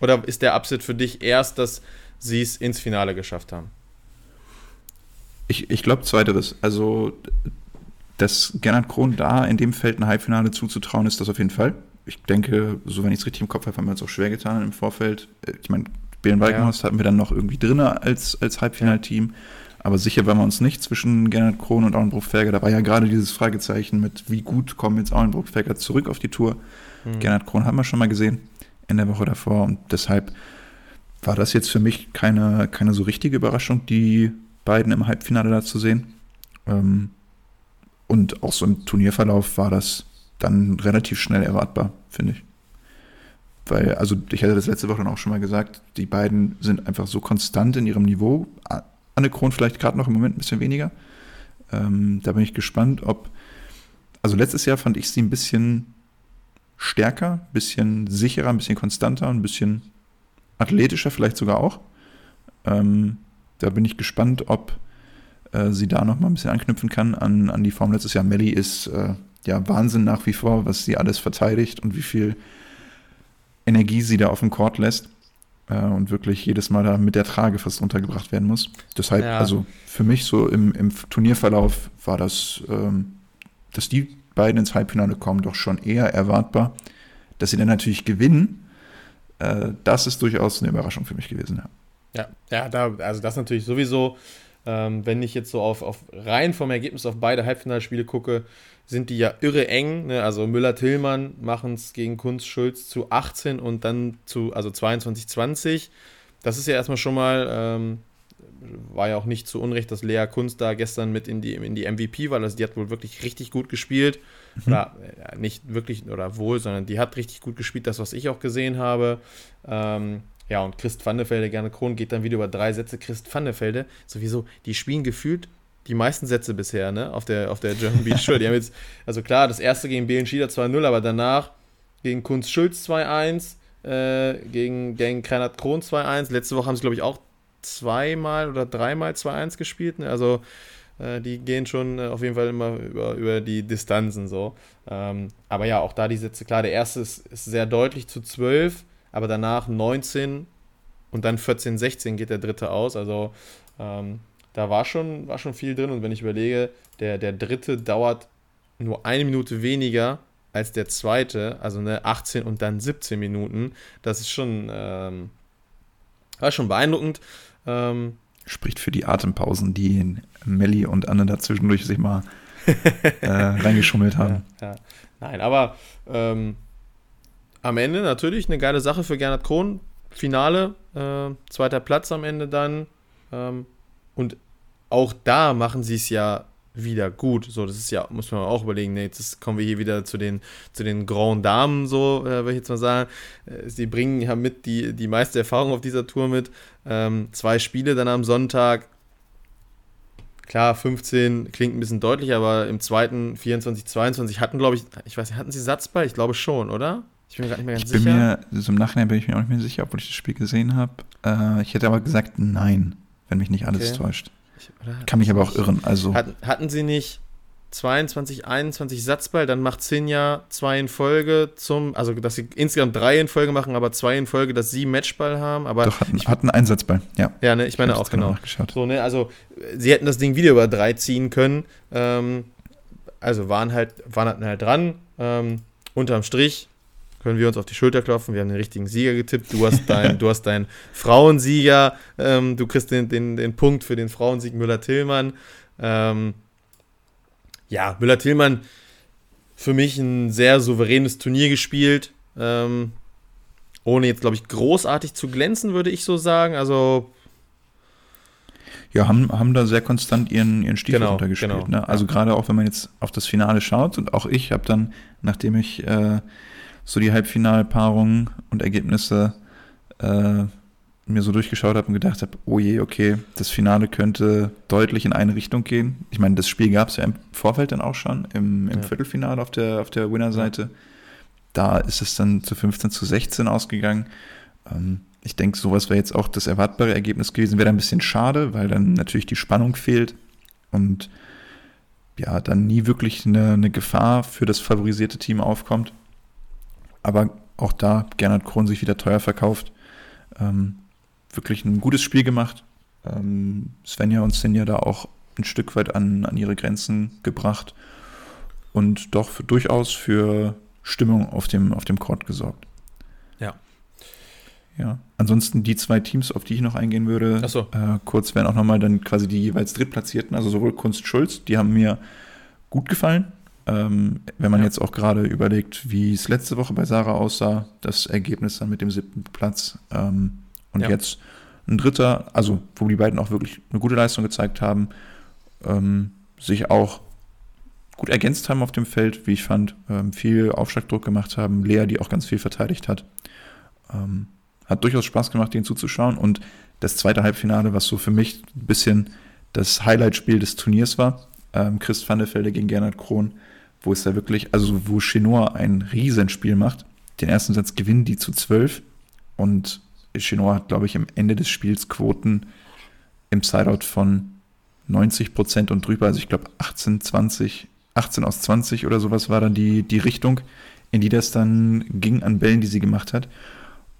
[0.00, 1.80] Oder ist der Upset für dich erst, dass
[2.18, 3.70] sie es ins Finale geschafft haben?
[5.52, 6.56] Ich, ich glaube zweiteres.
[6.62, 7.12] Also,
[8.16, 11.74] dass Gernot Krohn da in dem Feld ein Halbfinale zuzutrauen, ist das auf jeden Fall.
[12.06, 14.30] Ich denke, so wenn ich es richtig im Kopf habe, haben wir uns auch schwer
[14.30, 15.28] getan im Vorfeld.
[15.62, 15.84] Ich meine,
[16.22, 16.86] Bären Walkenhorst ja.
[16.86, 19.34] hatten wir dann noch irgendwie drin als, als Halbfinalteam.
[19.80, 22.50] Aber sicher waren wir uns nicht zwischen Gernot Krohn und Auenbruch-Ferger.
[22.52, 26.28] Da war ja gerade dieses Fragezeichen mit, wie gut kommen jetzt Auenbruch-Ferger zurück auf die
[26.28, 26.56] Tour.
[27.04, 27.18] Mhm.
[27.20, 28.40] Gernot Krohn haben wir schon mal gesehen
[28.88, 29.64] in der Woche davor.
[29.64, 30.32] Und deshalb
[31.20, 34.32] war das jetzt für mich keine, keine so richtige Überraschung, die
[34.64, 36.14] beiden im Halbfinale da zu sehen.
[36.66, 37.10] Ähm,
[38.06, 40.04] und auch so im Turnierverlauf war das
[40.38, 42.44] dann relativ schnell erwartbar, finde ich.
[43.66, 46.86] Weil, also ich hatte das letzte Woche dann auch schon mal gesagt, die beiden sind
[46.86, 48.46] einfach so konstant in ihrem Niveau.
[49.14, 50.90] Anne Kron vielleicht gerade noch im Moment ein bisschen weniger.
[51.70, 53.30] Ähm, da bin ich gespannt, ob.
[54.20, 55.94] Also letztes Jahr fand ich sie ein bisschen
[56.76, 59.82] stärker, ein bisschen sicherer, ein bisschen konstanter, ein bisschen
[60.58, 61.80] athletischer vielleicht sogar auch.
[62.64, 63.18] Ähm,
[63.62, 64.78] da bin ich gespannt, ob
[65.52, 68.24] äh, sie da noch mal ein bisschen anknüpfen kann an, an die Form letztes Jahr.
[68.24, 69.14] Melly ist äh,
[69.46, 72.36] ja Wahnsinn nach wie vor, was sie alles verteidigt und wie viel
[73.66, 75.08] Energie sie da auf dem Court lässt
[75.68, 78.70] äh, und wirklich jedes Mal da mit der Trage fast runtergebracht werden muss.
[78.96, 79.38] Deshalb, ja.
[79.38, 83.12] also für mich so im, im Turnierverlauf war das, ähm,
[83.72, 86.74] dass die beiden ins Halbfinale kommen, doch schon eher erwartbar.
[87.38, 88.66] Dass sie dann natürlich gewinnen,
[89.38, 91.58] äh, das ist durchaus eine Überraschung für mich gewesen.
[91.58, 91.68] Ja,
[92.14, 94.16] ja, ja da, also das natürlich sowieso.
[94.64, 98.44] Ähm, wenn ich jetzt so auf, auf rein vom Ergebnis auf beide Halbfinalspiele gucke,
[98.86, 100.06] sind die ja irre eng.
[100.06, 100.22] Ne?
[100.22, 105.88] Also Müller-Tillmann machen es gegen Kunz Schulz zu 18 und dann zu, also 22-20.
[106.42, 107.98] Das ist ja erstmal schon mal, ähm,
[108.92, 111.74] war ja auch nicht zu Unrecht, dass Lea Kunz da gestern mit in die, in
[111.74, 112.40] die MVP war.
[112.40, 114.20] Also die hat wohl wirklich richtig gut gespielt.
[114.54, 114.62] Mhm.
[114.66, 114.96] Oder
[115.32, 118.38] äh, nicht wirklich, oder wohl, sondern die hat richtig gut gespielt, das, was ich auch
[118.38, 119.20] gesehen habe.
[119.66, 120.22] Ähm,
[120.52, 122.98] ja, und Christ Vandefelde, gerne Kron, geht dann wieder über drei Sätze.
[122.98, 125.48] Christ Vandefelde, sowieso, die spielen gefühlt
[125.86, 128.38] die meisten Sätze bisher, ne, auf der, auf der German Beach Tour.
[128.38, 128.74] Die haben jetzt,
[129.06, 131.52] also klar, das erste gegen Belen Schieder 2-0, aber danach
[132.02, 136.30] gegen Kunz Schulz 2-1, äh, gegen, gegen Kreinert Kron 2-1.
[136.30, 137.18] Letzte Woche haben sie, glaube ich, auch
[137.62, 140.00] zweimal oder dreimal 2-1 gespielt.
[140.00, 140.10] Ne?
[140.10, 140.42] Also
[140.98, 144.54] äh, die gehen schon äh, auf jeden Fall immer über, über die Distanzen so.
[144.86, 148.20] Ähm, aber ja, auch da die Sätze, klar, der erste ist, ist sehr deutlich zu
[148.20, 150.46] 12, aber danach 19
[151.10, 152.96] und dann 14, 16 geht der dritte aus.
[152.96, 153.32] Also
[153.78, 154.20] ähm,
[154.54, 155.90] da war schon, war schon viel drin.
[155.90, 158.28] Und wenn ich überlege, der, der dritte dauert
[158.78, 160.18] nur eine Minute weniger
[160.52, 163.72] als der zweite, also ne, 18 und dann 17 Minuten.
[164.02, 165.30] Das ist schon, ähm,
[166.38, 167.20] war schon beeindruckend.
[167.66, 172.22] Ähm, Spricht für die Atempausen, die Melli und Anne dazwischendurch sich mal
[173.20, 174.44] äh, reingeschummelt haben.
[174.60, 174.76] Ja, ja.
[175.20, 175.76] Nein, aber
[176.08, 176.56] ähm,
[177.62, 179.80] am Ende natürlich eine geile Sache für Gernot Krohn.
[180.10, 182.86] Finale, äh, zweiter Platz am Ende dann.
[183.32, 183.66] Ähm,
[184.14, 184.36] und
[184.90, 186.44] auch da machen sie es ja
[186.74, 187.46] wieder gut.
[187.46, 190.18] So, das ist ja, muss man auch überlegen, nee, jetzt kommen wir hier wieder zu
[190.18, 190.40] den,
[190.72, 193.10] zu den Grand Damen, so, äh, würde ich jetzt mal sagen.
[193.46, 196.50] Äh, sie bringen ja mit die, die meiste Erfahrung auf dieser Tour mit.
[196.86, 198.88] Ähm, zwei Spiele dann am Sonntag.
[200.46, 205.16] Klar, 15 klingt ein bisschen deutlich, aber im zweiten 24, 22 hatten, glaube ich, ich
[205.16, 206.04] weiß nicht, hatten sie Satzball?
[206.04, 207.04] Ich glaube schon, oder?
[207.32, 208.14] Ich bin mir gerade nicht mehr ganz ich sicher.
[208.14, 210.34] Mir, also Im Nachhinein bin ich mir auch nicht mehr sicher, obwohl ich das Spiel
[210.34, 210.92] gesehen habe.
[211.26, 212.94] Äh, ich hätte aber gesagt, nein
[213.32, 214.04] wenn mich nicht alles okay.
[214.04, 214.30] täuscht.
[214.58, 214.70] Ich,
[215.06, 215.80] Kann mich aber auch irren.
[215.84, 217.20] Also hatten, hatten sie nicht
[217.70, 223.18] 22, 21 Satzball, dann macht Sinja zwei in Folge zum, also dass sie insgesamt drei
[223.18, 225.66] in Folge machen, aber zwei in Folge, dass sie Matchball haben.
[225.66, 227.32] Aber Doch, hatten, hatten einen Satzball, ja.
[227.40, 228.36] Ja, ne, ich meine ich auch, genau.
[228.74, 229.30] So, ne, also
[229.78, 231.64] sie hätten das Ding wieder über drei ziehen können.
[231.90, 232.44] Ähm,
[233.18, 234.96] also waren halt, waren halt dran.
[235.18, 235.62] Ähm,
[235.94, 236.68] unterm Strich
[237.22, 238.34] können wir uns auf die Schulter klopfen.
[238.34, 239.52] Wir haben den richtigen Sieger getippt.
[239.52, 241.96] Du hast deinen du hast deinen Frauensieger.
[242.18, 245.34] Ähm, du kriegst den, den, den Punkt für den Frauensieg Müller-Tillmann.
[245.78, 246.34] Ähm,
[247.68, 248.60] ja, Müller-Tillmann
[249.54, 252.12] für mich ein sehr souveränes Turnier gespielt.
[252.36, 252.92] Ähm,
[253.84, 256.54] ohne jetzt, glaube ich, großartig zu glänzen, würde ich so sagen.
[256.54, 257.12] Also.
[258.92, 261.50] Ja, haben, haben da sehr konstant ihren, ihren Stiefel genau, runtergespielt.
[261.50, 261.88] Genau, ne?
[261.88, 262.12] Also ja.
[262.12, 265.56] gerade auch, wenn man jetzt auf das Finale schaut und auch ich habe dann, nachdem
[265.56, 266.20] ich äh,
[266.84, 269.34] so die Halbfinalpaarungen und Ergebnisse
[269.98, 270.44] äh,
[271.06, 275.12] mir so durchgeschaut habe und gedacht habe, oh je, okay, das Finale könnte deutlich in
[275.12, 276.06] eine Richtung gehen.
[276.10, 278.82] Ich meine, das Spiel gab es ja im Vorfeld dann auch schon, im, im ja.
[278.82, 280.70] Viertelfinale auf der, auf der Winnerseite.
[281.52, 284.06] Da ist es dann zu 15 zu 16 ausgegangen.
[284.70, 287.58] Ähm, ich denke, sowas wäre jetzt auch das erwartbare Ergebnis gewesen.
[287.58, 290.14] Wäre ein bisschen schade, weil dann natürlich die Spannung fehlt
[290.70, 291.10] und
[292.18, 295.92] ja, dann nie wirklich eine, eine Gefahr für das favorisierte Team aufkommt.
[297.02, 299.72] Aber auch da Gernot Kron sich wieder teuer verkauft.
[300.38, 300.76] Ähm,
[301.32, 302.64] wirklich ein gutes Spiel gemacht.
[303.04, 307.74] Ähm, Svenja und Sinja da auch ein Stück weit an, an ihre Grenzen gebracht
[308.72, 312.66] und doch für, durchaus für Stimmung auf dem, auf dem Court gesorgt.
[313.38, 313.54] Ja.
[314.76, 314.98] Ja.
[315.16, 317.68] Ansonsten die zwei Teams, auf die ich noch eingehen würde, so.
[317.72, 321.58] äh, kurz wären auch nochmal dann quasi die jeweils Drittplatzierten, also sowohl Kunst Schulz, die
[321.58, 321.98] haben mir
[322.70, 323.32] gut gefallen.
[323.66, 324.66] Ähm, wenn man ja.
[324.66, 328.80] jetzt auch gerade überlegt, wie es letzte Woche bei Sarah aussah, das Ergebnis dann mit
[328.80, 330.38] dem siebten Platz ähm,
[330.72, 330.88] und ja.
[330.88, 331.18] jetzt
[331.68, 334.88] ein dritter, also wo die beiden auch wirklich eine gute Leistung gezeigt haben,
[335.64, 337.00] ähm, sich auch
[337.96, 341.64] gut ergänzt haben auf dem Feld, wie ich fand, ähm, viel Aufschlagdruck gemacht haben.
[341.64, 343.04] Lea, die auch ganz viel verteidigt hat.
[343.92, 344.26] Ähm,
[344.66, 346.18] hat durchaus Spaß gemacht, denen zuzuschauen.
[346.18, 346.40] Und
[346.80, 349.10] das zweite Halbfinale, was so für mich ein bisschen
[349.52, 353.34] das Highlight-Spiel des Turniers war, ähm, Chris van der Velde gegen Gernot Krohn,
[353.82, 356.84] wo es da wirklich, also wo Chinois ein Riesenspiel macht.
[357.20, 358.82] Den ersten Satz gewinnen die zu zwölf
[359.36, 359.80] und
[360.16, 362.46] Chinois hat, glaube ich, am Ende des Spiels Quoten
[363.30, 364.32] im Sideout von
[364.88, 366.06] 90 Prozent und drüber.
[366.06, 370.40] Also ich glaube 18, 20, 18 aus 20 oder sowas war dann die, die Richtung,
[370.90, 373.28] in die das dann ging an Bällen, die sie gemacht hat.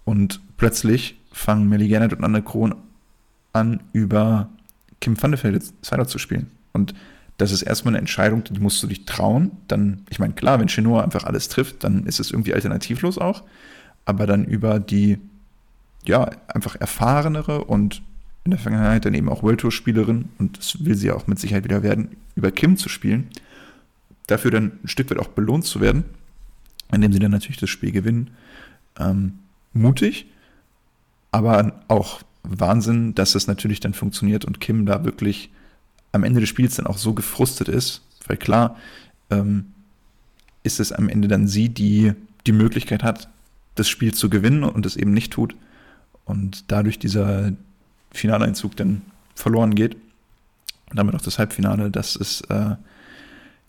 [0.05, 2.75] Und plötzlich fangen Melly Gernert und Anne Kron
[3.53, 4.51] an, über
[5.01, 6.51] Kim van der Velde Sideout zu spielen.
[6.73, 6.95] Und
[7.43, 9.51] das ist erstmal eine Entscheidung, die musst du dich trauen.
[9.67, 13.43] Dann, ich meine, klar, wenn Chinois einfach alles trifft, dann ist es irgendwie alternativlos auch.
[14.05, 15.19] Aber dann über die,
[16.05, 18.03] ja, einfach erfahrenere und
[18.45, 21.41] in der Vergangenheit dann eben auch World Tour Spielerin, und das will sie auch mit
[21.41, 23.29] Sicherheit wieder werden, über Kim zu spielen,
[24.29, 26.05] dafür dann ein Stück weit auch belohnt zu werden,
[26.93, 28.31] indem sie dann natürlich das Spiel gewinnen.
[29.01, 29.41] Ähm,
[29.73, 30.27] mutig,
[31.33, 35.51] aber auch Wahnsinn, dass es natürlich dann funktioniert und Kim da wirklich
[36.13, 38.77] am Ende des Spiels dann auch so gefrustet ist, weil klar
[39.31, 39.73] ähm,
[40.63, 42.13] ist es am Ende dann sie, die
[42.47, 43.29] die Möglichkeit hat,
[43.75, 45.55] das Spiel zu gewinnen und es eben nicht tut
[46.25, 47.53] und dadurch dieser
[48.11, 49.03] Finaleinzug dann
[49.35, 49.95] verloren geht.
[50.91, 52.77] Und damit auch das Halbfinale, das ist äh,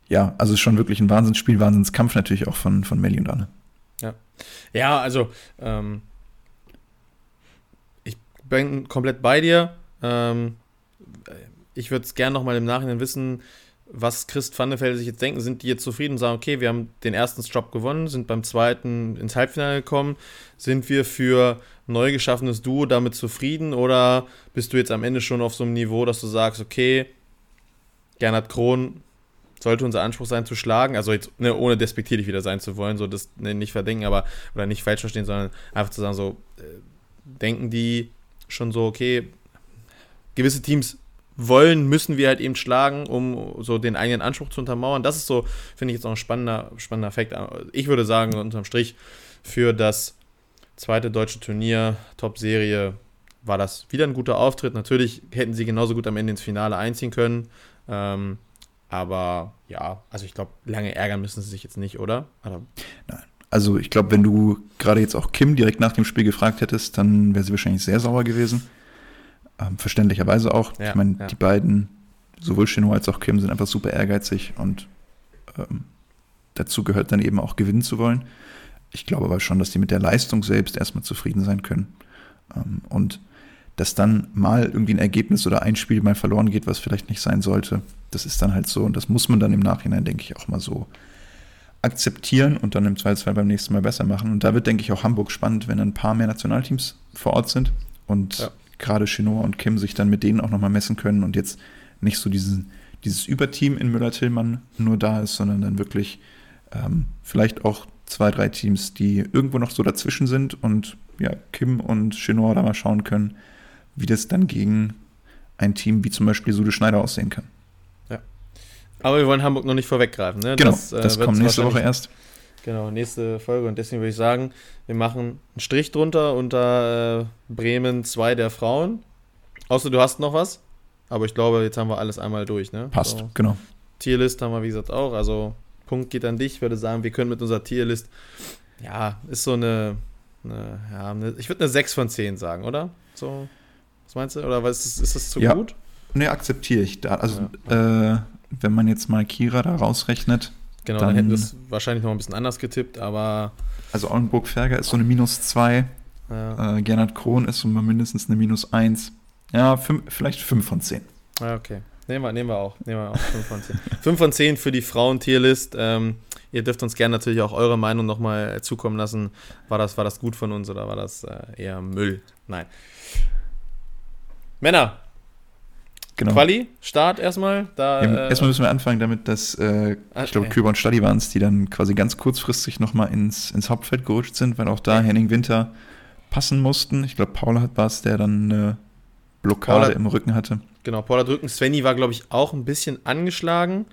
[0.10, 3.48] ja, also schon wirklich ein Wahnsinnsspiel, Wahnsinnskampf natürlich auch von, von Melli und Anne.
[4.02, 4.14] Ja,
[4.74, 6.02] ja also ähm,
[8.04, 9.74] ich bin komplett bei dir.
[10.02, 10.58] Ähm,
[11.76, 13.42] ich würde es gerne nochmal im Nachhinein wissen,
[13.86, 15.42] was Christ Vandefelde sich jetzt denken.
[15.42, 18.44] Sind die jetzt zufrieden und sagen, okay, wir haben den ersten Job gewonnen, sind beim
[18.44, 20.16] zweiten ins Halbfinale gekommen?
[20.58, 25.42] Sind wir für neu geschaffenes Duo damit zufrieden oder bist du jetzt am Ende schon
[25.42, 27.06] auf so einem Niveau, dass du sagst, okay,
[28.20, 29.04] Gernot Krohn
[29.60, 32.98] sollte unser Anspruch sein zu schlagen, also jetzt ne, ohne despektierlich wieder sein zu wollen,
[32.98, 36.38] so das ne, nicht verdenken, aber oder nicht falsch verstehen, sondern einfach zu sagen, so
[36.58, 36.64] äh,
[37.26, 38.12] denken die
[38.48, 39.28] schon so, okay,
[40.36, 40.98] gewisse Teams
[41.36, 45.04] wollen, müssen wir halt eben schlagen, um so den eigenen Anspruch zu untermauern.
[45.04, 47.34] Das ist so, finde ich jetzt auch ein spannender, spannender Effekt.
[47.72, 48.96] Ich würde sagen, unterm Strich,
[49.42, 50.16] für das
[50.76, 52.94] zweite deutsche Turnier, Top-Serie,
[53.42, 54.74] war das wieder ein guter Auftritt.
[54.74, 57.50] Natürlich hätten sie genauso gut am Ende ins Finale einziehen können.
[57.88, 58.38] Ähm,
[58.90, 62.28] aber ja, also ich glaube, lange ärgern müssen sie sich jetzt nicht, oder?
[62.46, 62.62] oder?
[63.08, 63.24] Nein.
[63.50, 66.98] Also ich glaube, wenn du gerade jetzt auch Kim direkt nach dem Spiel gefragt hättest,
[66.98, 68.68] dann wäre sie wahrscheinlich sehr sauer gewesen.
[69.60, 70.78] Ähm, verständlicherweise auch.
[70.80, 71.28] Ja, ich meine, ja.
[71.28, 71.90] die beiden,
[72.40, 74.88] sowohl Chino als auch Kim, sind einfach super ehrgeizig und
[75.58, 75.86] ähm,
[76.56, 78.26] dazu gehört dann eben auch gewinnen zu wollen.
[78.92, 81.94] Ich glaube aber schon, dass die mit der Leistung selbst erstmal zufrieden sein können.
[82.56, 83.20] Ähm, und
[83.76, 87.22] dass dann mal irgendwie ein Ergebnis oder ein Spiel mal verloren geht, was vielleicht nicht
[87.22, 88.84] sein sollte, das ist dann halt so.
[88.84, 90.88] Und das muss man dann im Nachhinein, denke ich, auch mal so
[91.82, 94.32] akzeptieren und dann im Zweifelsfall beim nächsten Mal besser machen.
[94.32, 97.50] Und da wird, denke ich, auch Hamburg spannend, wenn ein paar mehr Nationalteams vor Ort
[97.50, 97.74] sind
[98.06, 98.52] und ja.
[98.84, 101.60] Gerade Chinoa und Kim sich dann mit denen auch nochmal messen können und jetzt
[102.02, 102.70] nicht so diesen,
[103.04, 106.20] dieses Überteam in Müller-Tillmann nur da ist, sondern dann wirklich
[106.72, 111.80] ähm, vielleicht auch zwei, drei Teams, die irgendwo noch so dazwischen sind und ja, Kim
[111.80, 113.38] und Chinoa da mal schauen können,
[113.96, 114.96] wie das dann gegen
[115.58, 117.46] ein Team wie zum Beispiel Sude Schneider aussehen kann.
[118.10, 118.20] Ja.
[119.02, 120.42] Aber wir wollen Hamburg noch nicht vorweggreifen.
[120.42, 120.56] Ne?
[120.58, 122.10] Genau, das, äh, das kommt nächste Woche erst.
[122.64, 123.68] Genau, nächste Folge.
[123.68, 124.52] Und deswegen würde ich sagen,
[124.86, 129.04] wir machen einen Strich drunter unter äh, Bremen 2 der Frauen.
[129.68, 130.62] Außer du hast noch was.
[131.10, 132.72] Aber ich glaube, jetzt haben wir alles einmal durch.
[132.72, 132.88] Ne?
[132.90, 133.30] Passt, so.
[133.34, 133.58] genau.
[134.00, 135.14] Tierlist haben wir, wie gesagt, auch.
[135.14, 136.56] Also Punkt geht an dich.
[136.56, 138.10] Ich würde sagen, wir können mit unserer Tierlist,
[138.82, 139.98] ja, ist so eine,
[140.44, 142.90] eine ja, eine, ich würde eine 6 von 10 sagen, oder?
[143.14, 143.48] So.
[144.06, 144.46] Was meinst du?
[144.46, 145.54] Oder was ist, ist das zu ja.
[145.54, 145.76] gut?
[146.14, 147.02] Nee, akzeptiere ich.
[147.02, 148.14] Da, also, ja.
[148.14, 150.52] äh, wenn man jetzt mal Kira da rausrechnet.
[150.86, 153.52] Genau, dann, dann hätten wir es wahrscheinlich noch ein bisschen anders getippt, aber.
[153.92, 155.86] Also, Auenburg-Ferger ist so eine Minus 2.
[156.30, 156.78] Ja.
[156.78, 159.12] Äh, Gernot Krohn ist so mal mindestens eine Minus 1.
[159.52, 161.02] Ja, fünf, vielleicht 5 von 10.
[161.40, 161.82] Ja, okay.
[162.08, 162.76] Nehmen wir, nehmen wir auch.
[162.86, 163.80] Nehmen wir auch 5 von 10.
[164.02, 165.76] 5 von 10 für die Frauen-Tierlist.
[165.78, 166.16] Ähm,
[166.52, 169.32] ihr dürft uns gerne natürlich auch eure Meinung nochmal zukommen lassen.
[169.70, 172.22] War das, war das gut von uns oder war das äh, eher Müll?
[172.48, 172.66] Nein.
[174.60, 175.03] Männer.
[176.16, 176.34] Genau.
[176.34, 177.68] Quali, Start erstmal.
[177.76, 181.02] Da, ja, äh, erstmal müssen wir anfangen damit, dass, äh, ich glaube, Küber und Stadi
[181.02, 184.80] waren es, die dann quasi ganz kurzfristig nochmal ins, ins Hauptfeld gerutscht sind, weil auch
[184.80, 185.08] da okay.
[185.08, 185.74] Henning Winter
[186.30, 187.04] passen mussten.
[187.04, 188.78] Ich glaube, Paul hat was, der dann eine
[189.42, 190.60] Blockade Paula, im Rücken hatte.
[190.84, 191.50] Genau, Paul hat Rücken.
[191.50, 193.86] Svenny war, glaube ich, auch ein bisschen angeschlagen.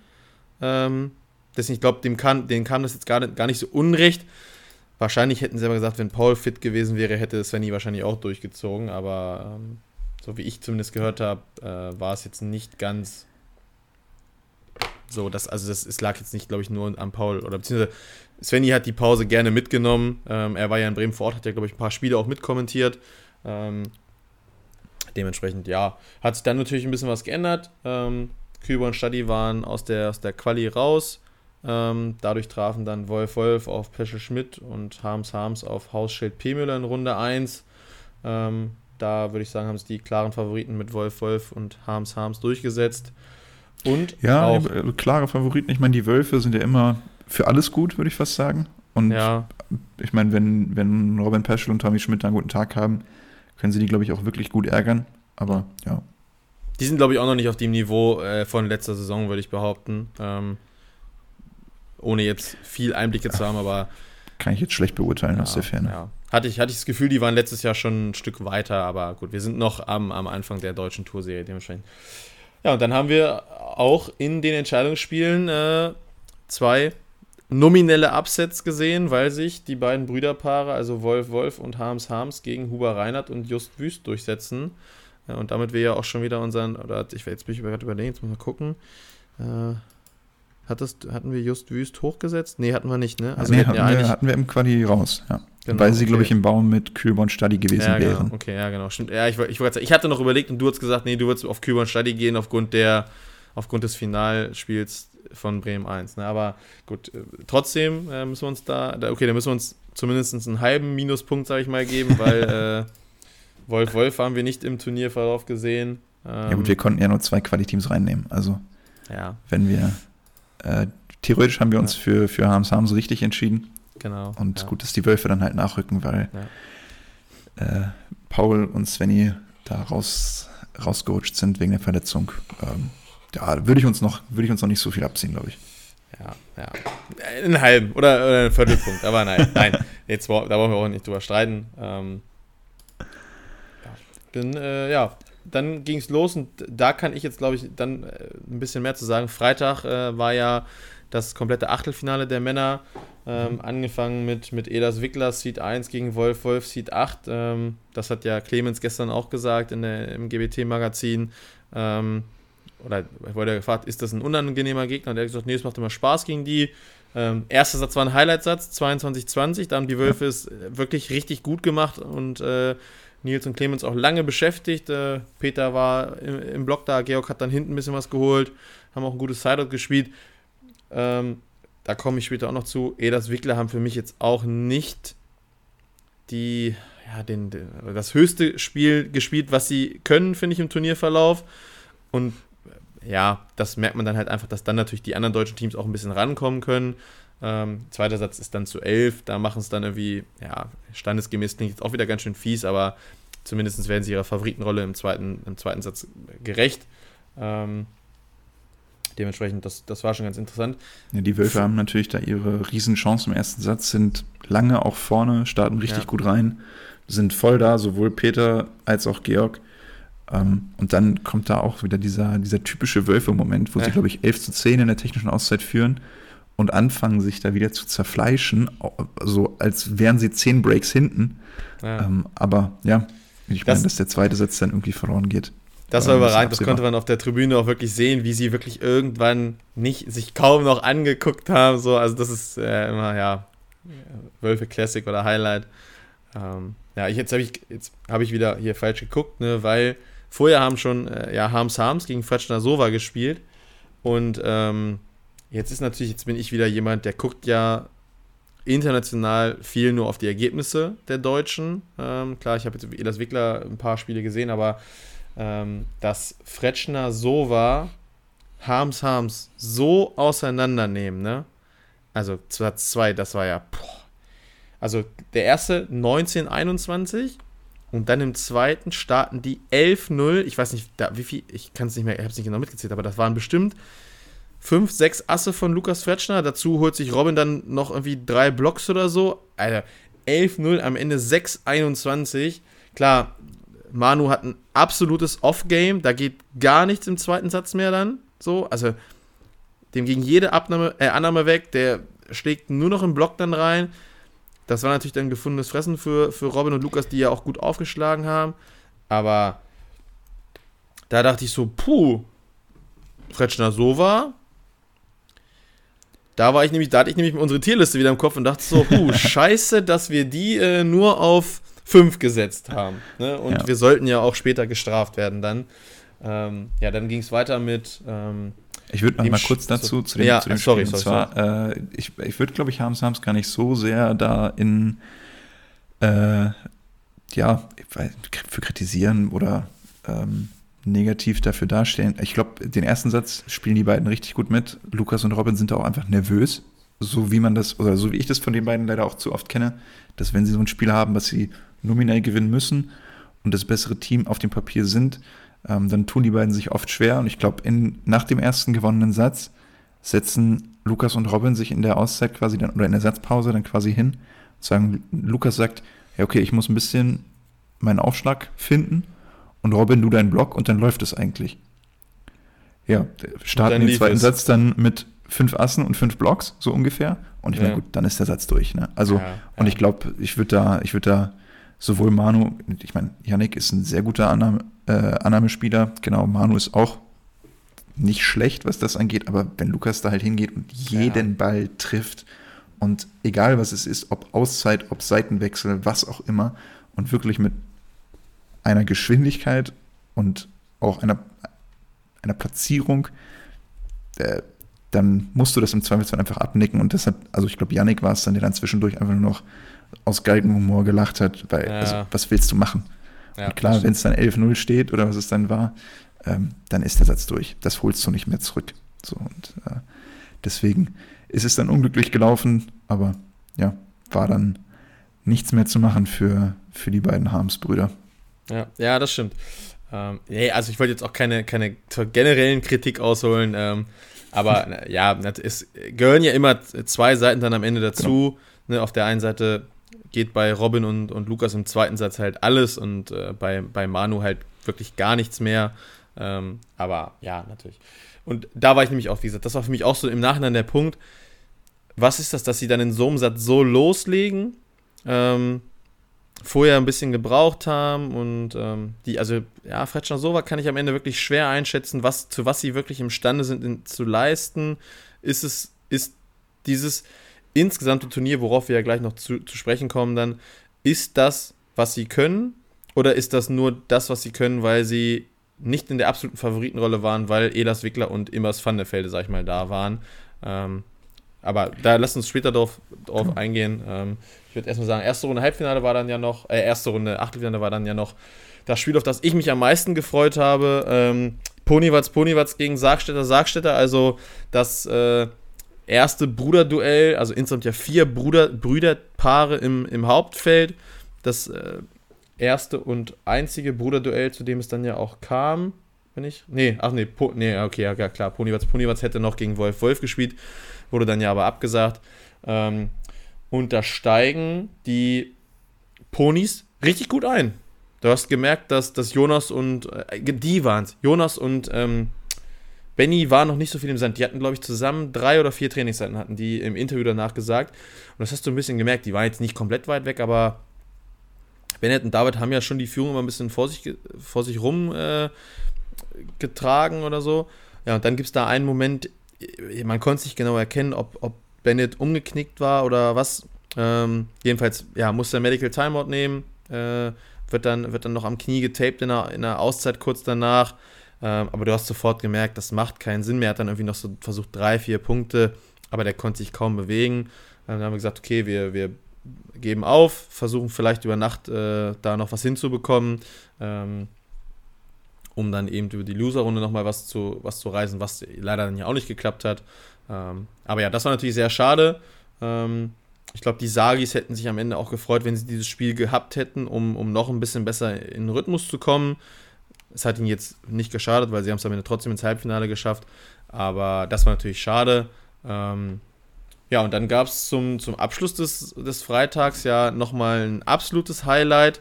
[0.61, 1.12] Ähm,
[1.56, 4.26] deswegen, ich glaube, dem kam, denen kam das jetzt gar nicht, gar nicht so unrecht.
[4.98, 8.90] Wahrscheinlich hätten sie aber gesagt, wenn Paul fit gewesen wäre, hätte Svenny wahrscheinlich auch durchgezogen,
[8.90, 9.78] aber ähm,
[10.24, 13.26] so wie ich zumindest gehört habe, äh, war es jetzt nicht ganz
[15.09, 17.92] So, das, also das, es lag jetzt nicht, glaube ich, nur am Paul oder beziehungsweise
[18.42, 20.22] Svenny hat die Pause gerne mitgenommen.
[20.28, 22.16] Ähm, er war ja in Bremen vor Ort, hat ja, glaube ich, ein paar Spiele
[22.16, 22.98] auch mitkommentiert.
[23.44, 23.85] Ähm,
[25.16, 27.70] dementsprechend, ja, hat sich dann natürlich ein bisschen was geändert.
[27.85, 28.30] Ähm,
[28.64, 31.20] Küber und Stadi waren aus der, aus der Quali raus.
[31.64, 36.54] Ähm, dadurch trafen dann Wolf Wolf auf Peschel Schmidt und Harms Harms auf Hausschild P.
[36.54, 37.64] Müller in Runde 1.
[38.24, 42.16] Ähm, da würde ich sagen, haben es die klaren Favoriten mit Wolf Wolf und Harms
[42.16, 43.12] Harms durchgesetzt.
[43.84, 45.70] Und ja, auch, äh, klare Favoriten.
[45.70, 48.66] Ich meine, die Wölfe sind ja immer für alles gut, würde ich fast sagen.
[48.94, 49.48] Und ja.
[49.98, 53.02] ich meine, wenn, wenn Robin Peschel und Tommy Schmidt einen guten Tag haben,
[53.56, 55.06] können sie die, glaube ich, auch wirklich gut ärgern.
[55.36, 56.02] Aber ja.
[56.80, 59.40] Die sind, glaube ich, auch noch nicht auf dem Niveau äh, von letzter Saison, würde
[59.40, 60.08] ich behaupten.
[60.18, 60.56] Ähm,
[61.98, 63.88] ohne jetzt viel Einblicke zu haben, aber.
[64.38, 65.90] Kann ich jetzt schlecht beurteilen ja, aus der Ferne.
[65.90, 66.08] Ja.
[66.31, 69.14] Hatte, ich, hatte ich das Gefühl, die waren letztes Jahr schon ein Stück weiter, aber
[69.14, 71.85] gut, wir sind noch am, am Anfang der deutschen Tourserie dementsprechend.
[72.62, 75.93] Ja, und dann haben wir auch in den Entscheidungsspielen äh,
[76.47, 76.93] zwei
[77.49, 82.71] nominelle Upsets gesehen, weil sich die beiden Brüderpaare, also Wolf Wolf und Harms Harms, gegen
[82.71, 84.73] Huber Reinhardt und Just Wüst durchsetzen.
[85.27, 87.85] Äh, und damit wir ja auch schon wieder unseren, oder ich jetzt bin ich gerade
[87.85, 88.77] überlegen, jetzt muss mal gucken.
[89.38, 89.75] Äh,
[90.70, 92.59] Hattest, hatten wir Just Wüst hochgesetzt?
[92.59, 93.37] Nee, hatten wir nicht, ne?
[93.37, 95.40] Also nee, hatten, ja wir, hatten wir im Quali raus, ja.
[95.66, 96.09] Genau, Weil sie, okay.
[96.09, 98.11] glaube ich, im Baum mit Kühlborn Stadi gewesen ja, genau.
[98.12, 98.33] wären.
[98.33, 98.88] Okay, ja, genau.
[98.88, 99.11] Stimmt.
[99.11, 101.61] Ja, ich, ich, ich hatte noch überlegt und du hast gesagt, nee, du würdest auf
[101.61, 103.06] Kühlborn Stadi gehen aufgrund der,
[103.54, 106.16] aufgrund des Finalspiels von Bremen 1.
[106.16, 106.24] Ne?
[106.24, 106.54] Aber
[106.87, 110.35] gut, äh, trotzdem äh, müssen wir uns da, da, okay, da müssen wir uns zumindest
[110.46, 114.78] einen halben Minuspunkt, sage ich mal, geben, weil äh, Wolf Wolf haben wir nicht im
[114.78, 116.00] Turnierverlauf gesehen.
[116.26, 118.24] Ähm, ja gut, wir konnten ja nur zwei Qualiteams reinnehmen.
[118.30, 118.59] Also
[119.11, 119.37] ja.
[119.50, 119.92] wenn wir
[120.64, 120.87] äh,
[121.23, 122.03] theoretisch haben wir uns ja.
[122.03, 123.70] für, für Harms Harms richtig entschieden.
[123.99, 124.33] Genau.
[124.38, 124.66] Und ja.
[124.66, 126.29] gut, dass die Wölfe dann halt nachrücken, weil
[127.57, 127.83] äh,
[128.29, 129.33] Paul und Svenny
[129.64, 130.49] da raus,
[130.85, 132.33] rausgerutscht sind wegen der Verletzung.
[132.62, 132.90] Ähm,
[133.35, 135.59] ja, würde ich uns noch, würde ich uns noch nicht so viel abziehen, glaube ich.
[136.18, 137.44] Ja, ja.
[137.44, 139.77] Einen halben oder, oder einen Viertelpunkt, aber nein, nein.
[140.07, 141.66] Jetzt, da wollen wir auch nicht drüber streiten.
[141.79, 142.23] Ähm.
[144.33, 145.16] Bin, äh, ja,
[145.50, 148.82] dann ging es los und da kann ich jetzt, glaube ich, dann äh, ein bisschen
[148.82, 149.28] mehr zu sagen.
[149.28, 150.66] Freitag äh, war ja
[151.10, 152.80] das komplette Achtelfinale der Männer,
[153.26, 153.60] ähm, mhm.
[153.60, 157.18] angefangen mit, mit Elas Wickler, Seed 1 gegen Wolf Wolf, Seed 8.
[157.26, 161.32] Ähm, das hat ja Clemens gestern auch gesagt in der, im GBT-Magazin.
[161.74, 162.24] Ähm,
[162.84, 165.10] oder wurde gefragt, ist das ein unangenehmer Gegner?
[165.10, 166.70] Und er hat gesagt, nee, es macht immer Spaß gegen die.
[167.14, 169.68] Ähm, erster Satz war ein Highlight-Satz, 22-20.
[169.68, 172.76] Da haben die Wölfe es wirklich richtig gut gemacht und äh,
[173.22, 174.88] Nils und Clemens auch lange beschäftigt.
[174.90, 178.52] Äh, Peter war im, im, Block da, Georg hat dann hinten ein bisschen was geholt,
[178.94, 180.11] haben auch ein gutes Sideout gespielt.
[180.90, 181.42] Ähm,
[181.85, 182.94] da komme ich später auch noch zu.
[182.98, 185.14] Edas Wickler haben für mich jetzt auch nicht
[186.30, 186.74] die,
[187.06, 191.44] ja, den, den, das höchste Spiel gespielt, was sie können, finde ich, im Turnierverlauf.
[192.11, 192.35] Und
[193.04, 195.85] ja, das merkt man dann halt einfach, dass dann natürlich die anderen deutschen Teams auch
[195.85, 196.96] ein bisschen rankommen können.
[197.42, 199.22] Ähm, zweiter Satz ist dann zu elf.
[199.24, 202.96] Da machen es dann irgendwie, ja, standesgemäß klingt jetzt auch wieder ganz schön fies, aber
[203.44, 206.07] zumindest werden sie ihrer Favoritenrolle im zweiten, im zweiten Satz
[206.44, 206.83] gerecht.
[207.38, 207.87] Ähm,
[209.18, 210.76] dementsprechend, das, das war schon ganz interessant.
[211.12, 215.46] Ja, die Wölfe haben natürlich da ihre Riesenchance im ersten Satz, sind lange auch vorne,
[215.46, 216.05] starten richtig ja.
[216.05, 216.61] gut rein,
[217.09, 219.61] sind voll da, sowohl Peter als auch Georg.
[220.31, 223.87] Ähm, und dann kommt da auch wieder dieser, dieser typische Wölfe-Moment, wo ja.
[223.87, 226.00] sie, glaube ich, 11 zu 10 in der technischen Auszeit führen
[226.56, 228.70] und anfangen, sich da wieder zu zerfleischen,
[229.22, 231.40] so als wären sie zehn Breaks hinten.
[231.82, 232.04] Ja.
[232.04, 233.06] Ähm, aber ja,
[233.48, 235.52] ich meine, dass der zweite Satz dann irgendwie verloren geht.
[235.90, 238.80] Das war überragend, das konnte man auf der Tribüne auch wirklich sehen, wie sie wirklich
[238.80, 241.78] irgendwann nicht sich kaum noch angeguckt haben.
[241.78, 243.46] So, also das ist äh, immer, ja,
[244.40, 245.66] Wölfe Classic oder Highlight.
[246.36, 247.60] Ähm, ja, ich, jetzt habe ich,
[248.08, 249.96] hab ich wieder hier falsch geguckt, ne, weil
[250.28, 253.40] vorher haben schon äh, ja, Harms Harms gegen Fretschner Sova gespielt
[254.02, 255.00] und ähm,
[255.50, 257.88] Jetzt ist natürlich, jetzt bin ich wieder jemand, der guckt ja
[258.64, 261.82] international viel nur auf die Ergebnisse der Deutschen.
[261.98, 264.80] Ähm, klar, ich habe jetzt Elas Wickler ein paar Spiele gesehen, aber
[265.36, 267.90] ähm, dass Fretschner so war,
[268.61, 271.44] Harms Harms so auseinandernehmen, ne?
[272.12, 273.59] Also Satz 2, das war ja.
[273.70, 274.01] Boah.
[274.80, 277.38] Also der erste 1921
[277.92, 280.42] und dann im zweiten starten die 11-0.
[280.42, 282.46] Ich weiß nicht, da, wie viel, ich kann es nicht mehr, ich habe es nicht
[282.46, 283.74] genau mitgezählt, aber das waren bestimmt
[284.61, 286.42] fünf, sechs Asse von Lukas Fretschner.
[286.42, 289.42] Dazu holt sich Robin dann noch irgendwie drei Blocks oder so.
[289.56, 289.84] Alter,
[290.28, 292.61] 11-0, am Ende 6-21.
[292.94, 293.34] Klar,
[293.90, 296.02] Manu hat ein absolutes Off-Game.
[296.02, 298.18] Da geht gar nichts im zweiten Satz mehr dann.
[298.38, 298.94] So, also
[299.94, 301.72] dem ging jede Abnahme, äh, Annahme weg.
[301.72, 302.00] Der
[302.30, 303.92] schlägt nur noch einen Block dann rein.
[304.66, 307.58] Das war natürlich dann gefundenes Fressen für, für Robin und Lukas, die ja auch gut
[307.58, 308.54] aufgeschlagen haben.
[309.08, 309.61] Aber
[311.08, 312.22] da dachte ich so, puh,
[313.32, 314.32] Fretschner Sova,
[316.41, 318.62] da war ich nämlich, da hatte ich nämlich unsere Tierliste wieder im Kopf und dachte
[318.62, 322.97] so, huh, scheiße, dass wir die äh, nur auf 5 gesetzt haben.
[323.18, 323.38] Ne?
[323.38, 323.66] Und ja.
[323.66, 325.66] wir sollten ja auch später gestraft werden dann.
[326.24, 328.01] Ähm, ja, dann ging es weiter mit.
[328.09, 328.53] Ähm,
[328.91, 330.99] ich würde noch mal kurz dazu zu dem, ja, zu dem sorry, Spiel.
[330.99, 334.14] Sorry, und zwar, äh, ich, ich würde, glaube ich, Harms Harms gar nicht so sehr
[334.14, 334.97] da in,
[336.01, 336.47] äh,
[337.34, 337.68] ja,
[338.49, 339.66] für kritisieren oder
[340.09, 340.49] ähm,
[340.85, 342.14] negativ dafür dastehen.
[342.20, 344.78] Ich glaube, den ersten Satz spielen die beiden richtig gut mit.
[344.91, 346.62] Lukas und Robin sind da auch einfach nervös,
[347.01, 349.33] so wie man das, oder so wie ich das von den beiden leider auch zu
[349.33, 349.78] oft kenne,
[350.16, 351.51] dass wenn sie so ein Spiel haben, was sie
[351.83, 352.91] nominell gewinnen müssen
[353.45, 355.20] und das bessere Team auf dem Papier sind,
[355.68, 357.18] ähm, dann tun die beiden sich oft schwer.
[357.18, 357.62] Und ich glaube,
[358.05, 359.51] nach dem ersten gewonnenen Satz
[360.03, 363.64] setzen Lukas und Robin sich in der Auszeit quasi dann oder in der Satzpause dann
[363.64, 365.83] quasi hin und sagen, Lukas sagt,
[366.16, 367.24] ja, okay, ich muss ein bisschen
[367.81, 369.05] meinen Aufschlag finden
[369.62, 371.58] und Robin, du deinen Block und dann läuft es eigentlich.
[372.86, 373.06] Ja,
[373.44, 374.22] starten den zweiten es.
[374.22, 377.18] Satz dann mit fünf Assen und fünf Blocks, so ungefähr.
[377.42, 377.68] Und ich ja.
[377.68, 378.74] meine, gut, dann ist der Satz durch.
[378.74, 378.88] Ne?
[378.96, 381.32] Also, ja, und ich glaube, ich würde da, ich würde da
[381.78, 386.74] sowohl Manu, ich meine, Yannick ist ein sehr guter Annahme, äh, Annahmespieler, genau, Manu ist
[386.74, 386.98] auch
[387.96, 392.26] nicht schlecht, was das angeht, aber wenn Lukas da halt hingeht und jeden Ball trifft
[392.78, 396.54] und egal was es ist, ob Auszeit, ob Seitenwechsel, was auch immer,
[396.96, 397.52] und wirklich mit
[398.62, 399.72] einer Geschwindigkeit
[400.14, 400.48] und
[400.80, 401.18] auch einer,
[402.22, 403.08] einer Platzierung,
[404.18, 404.42] äh,
[404.90, 406.80] dann musst du das im Zweifelsfall einfach abnicken.
[406.80, 409.42] Und deshalb, also ich glaube, Yannick war es dann, der dann zwischendurch einfach nur noch
[410.04, 411.80] aus Galgenhumor gelacht hat, weil, ja.
[411.80, 412.84] also, was willst du machen?
[413.36, 415.74] Ja, und klar, wenn es dann 11-0 steht oder was es dann war,
[416.26, 417.56] ähm, dann ist der Satz durch.
[417.61, 418.74] Das holst du nicht mehr zurück.
[419.04, 419.76] So, und äh,
[420.44, 420.94] deswegen
[421.28, 423.14] ist es dann unglücklich gelaufen, aber
[423.56, 423.74] ja,
[424.11, 424.58] war dann
[425.24, 427.90] nichts mehr zu machen für, für die beiden Harms-Brüder.
[428.51, 429.34] Ja, ja, das stimmt.
[429.92, 431.76] Ähm, nee, also ich wollte jetzt auch keine, keine
[432.12, 433.86] generellen Kritik ausholen, ähm,
[434.30, 438.32] aber ja, es gehören ja immer zwei Seiten dann am Ende dazu.
[438.32, 438.38] Genau.
[438.68, 439.66] Ne, auf der einen Seite
[440.12, 443.86] geht bei Robin und, und Lukas im zweiten Satz halt alles und äh, bei, bei
[443.86, 445.72] Manu halt wirklich gar nichts mehr.
[446.16, 447.78] Ähm, aber ja, natürlich.
[448.24, 450.20] Und da war ich nämlich auch, wie gesagt, das war für mich auch so im
[450.20, 450.98] Nachhinein der Punkt.
[451.96, 454.57] Was ist das, dass sie dann in so einem Satz so loslegen?
[455.07, 455.62] Ähm,
[456.43, 460.76] vorher ein bisschen gebraucht haben und ähm, die, also ja, Fretschner Sova kann ich am
[460.76, 464.78] Ende wirklich schwer einschätzen, was, zu was sie wirklich imstande sind in, zu leisten.
[465.22, 466.14] Ist es, ist
[466.66, 467.05] dieses
[467.53, 470.41] insgesamte Turnier, worauf wir ja gleich noch zu, zu sprechen kommen, dann,
[470.82, 472.55] ist das, was sie können?
[472.95, 475.26] Oder ist das nur das, was sie können, weil sie
[475.59, 479.24] nicht in der absoluten Favoritenrolle waren, weil Elas Wickler und Immers van der Velde, sag
[479.24, 480.01] ich mal, da waren?
[480.43, 480.84] Ähm,
[481.43, 483.38] aber da lass uns später drauf, drauf mhm.
[483.38, 483.82] eingehen.
[483.86, 484.16] Ähm,
[484.51, 487.61] ich würde erstmal sagen, erste Runde Halbfinale war dann ja noch, äh, erste Runde Achtelfinale
[487.61, 488.14] war dann ja noch
[488.64, 490.84] das Spiel, auf das ich mich am meisten gefreut habe.
[490.88, 494.18] Ähm, Ponywatz, Ponywatz gegen Sargstädter, Sargstädter, also
[494.51, 495.28] das äh,
[495.86, 500.74] erste Bruderduell, also insgesamt ja vier Bruder, Brüderpaare im, im Hauptfeld.
[501.22, 501.78] Das äh,
[502.36, 505.74] erste und einzige Bruderduell, zu dem es dann ja auch kam.
[506.16, 506.42] Wenn ich?
[506.48, 508.32] Nee, ach nee, po, nee, okay, ja, klar.
[508.32, 510.34] Ponywatz, Ponywatz hätte noch gegen Wolf Wolf gespielt,
[510.90, 512.01] wurde dann ja aber abgesagt.
[512.46, 512.90] Ähm,
[513.51, 515.34] und da steigen die
[516.11, 517.55] Ponys richtig gut ein.
[518.01, 520.96] Du hast gemerkt, dass, dass Jonas und äh, die waren es.
[521.03, 522.09] Jonas und ähm,
[522.96, 524.18] Benny waren noch nicht so viel im Sand.
[524.18, 527.70] Die hatten, glaube ich, zusammen drei oder vier Trainingszeiten, hatten die im Interview danach gesagt.
[527.72, 529.07] Und das hast du ein bisschen gemerkt.
[529.07, 530.61] Die waren jetzt nicht komplett weit weg, aber
[531.80, 534.61] Bennett und David haben ja schon die Führung immer ein bisschen vor sich, vor sich
[534.61, 535.28] rum äh,
[536.38, 537.48] getragen oder so.
[537.86, 539.11] Ja, und dann gibt es da einen Moment,
[539.84, 543.46] man konnte es nicht genau erkennen, ob, ob Bennett umgeknickt war oder was.
[543.76, 546.44] Ähm, jedenfalls, ja, musste er Medical Timeout nehmen.
[546.68, 547.12] Äh,
[547.50, 550.74] wird, dann, wird dann noch am Knie getaped in der, in der Auszeit kurz danach.
[551.22, 553.48] Ähm, aber du hast sofort gemerkt, das macht keinen Sinn mehr.
[553.48, 555.54] Er hat dann irgendwie noch so versucht, drei, vier Punkte,
[555.90, 557.28] aber der konnte sich kaum bewegen.
[557.66, 558.90] Dann haben wir gesagt, okay, wir, wir
[559.61, 563.20] geben auf, versuchen vielleicht über Nacht äh, da noch was hinzubekommen,
[563.61, 564.08] ähm,
[565.34, 568.78] um dann eben über die Loser-Runde nochmal was zu, was zu reisen, was leider dann
[568.78, 569.62] ja auch nicht geklappt hat.
[570.11, 572.00] Ähm, aber ja, das war natürlich sehr schade.
[572.40, 572.92] Ähm,
[573.32, 576.36] ich glaube, die Sagis hätten sich am Ende auch gefreut, wenn sie dieses Spiel gehabt
[576.36, 579.16] hätten, um, um noch ein bisschen besser in den Rhythmus zu kommen.
[579.94, 582.68] Es hat ihnen jetzt nicht geschadet, weil sie haben es am Ende trotzdem ins Halbfinale
[582.68, 583.06] geschafft.
[583.48, 585.08] Aber das war natürlich schade.
[585.44, 586.00] Ähm,
[586.70, 591.24] ja, und dann gab es zum, zum Abschluss des, des Freitags ja nochmal ein absolutes
[591.24, 591.80] Highlight.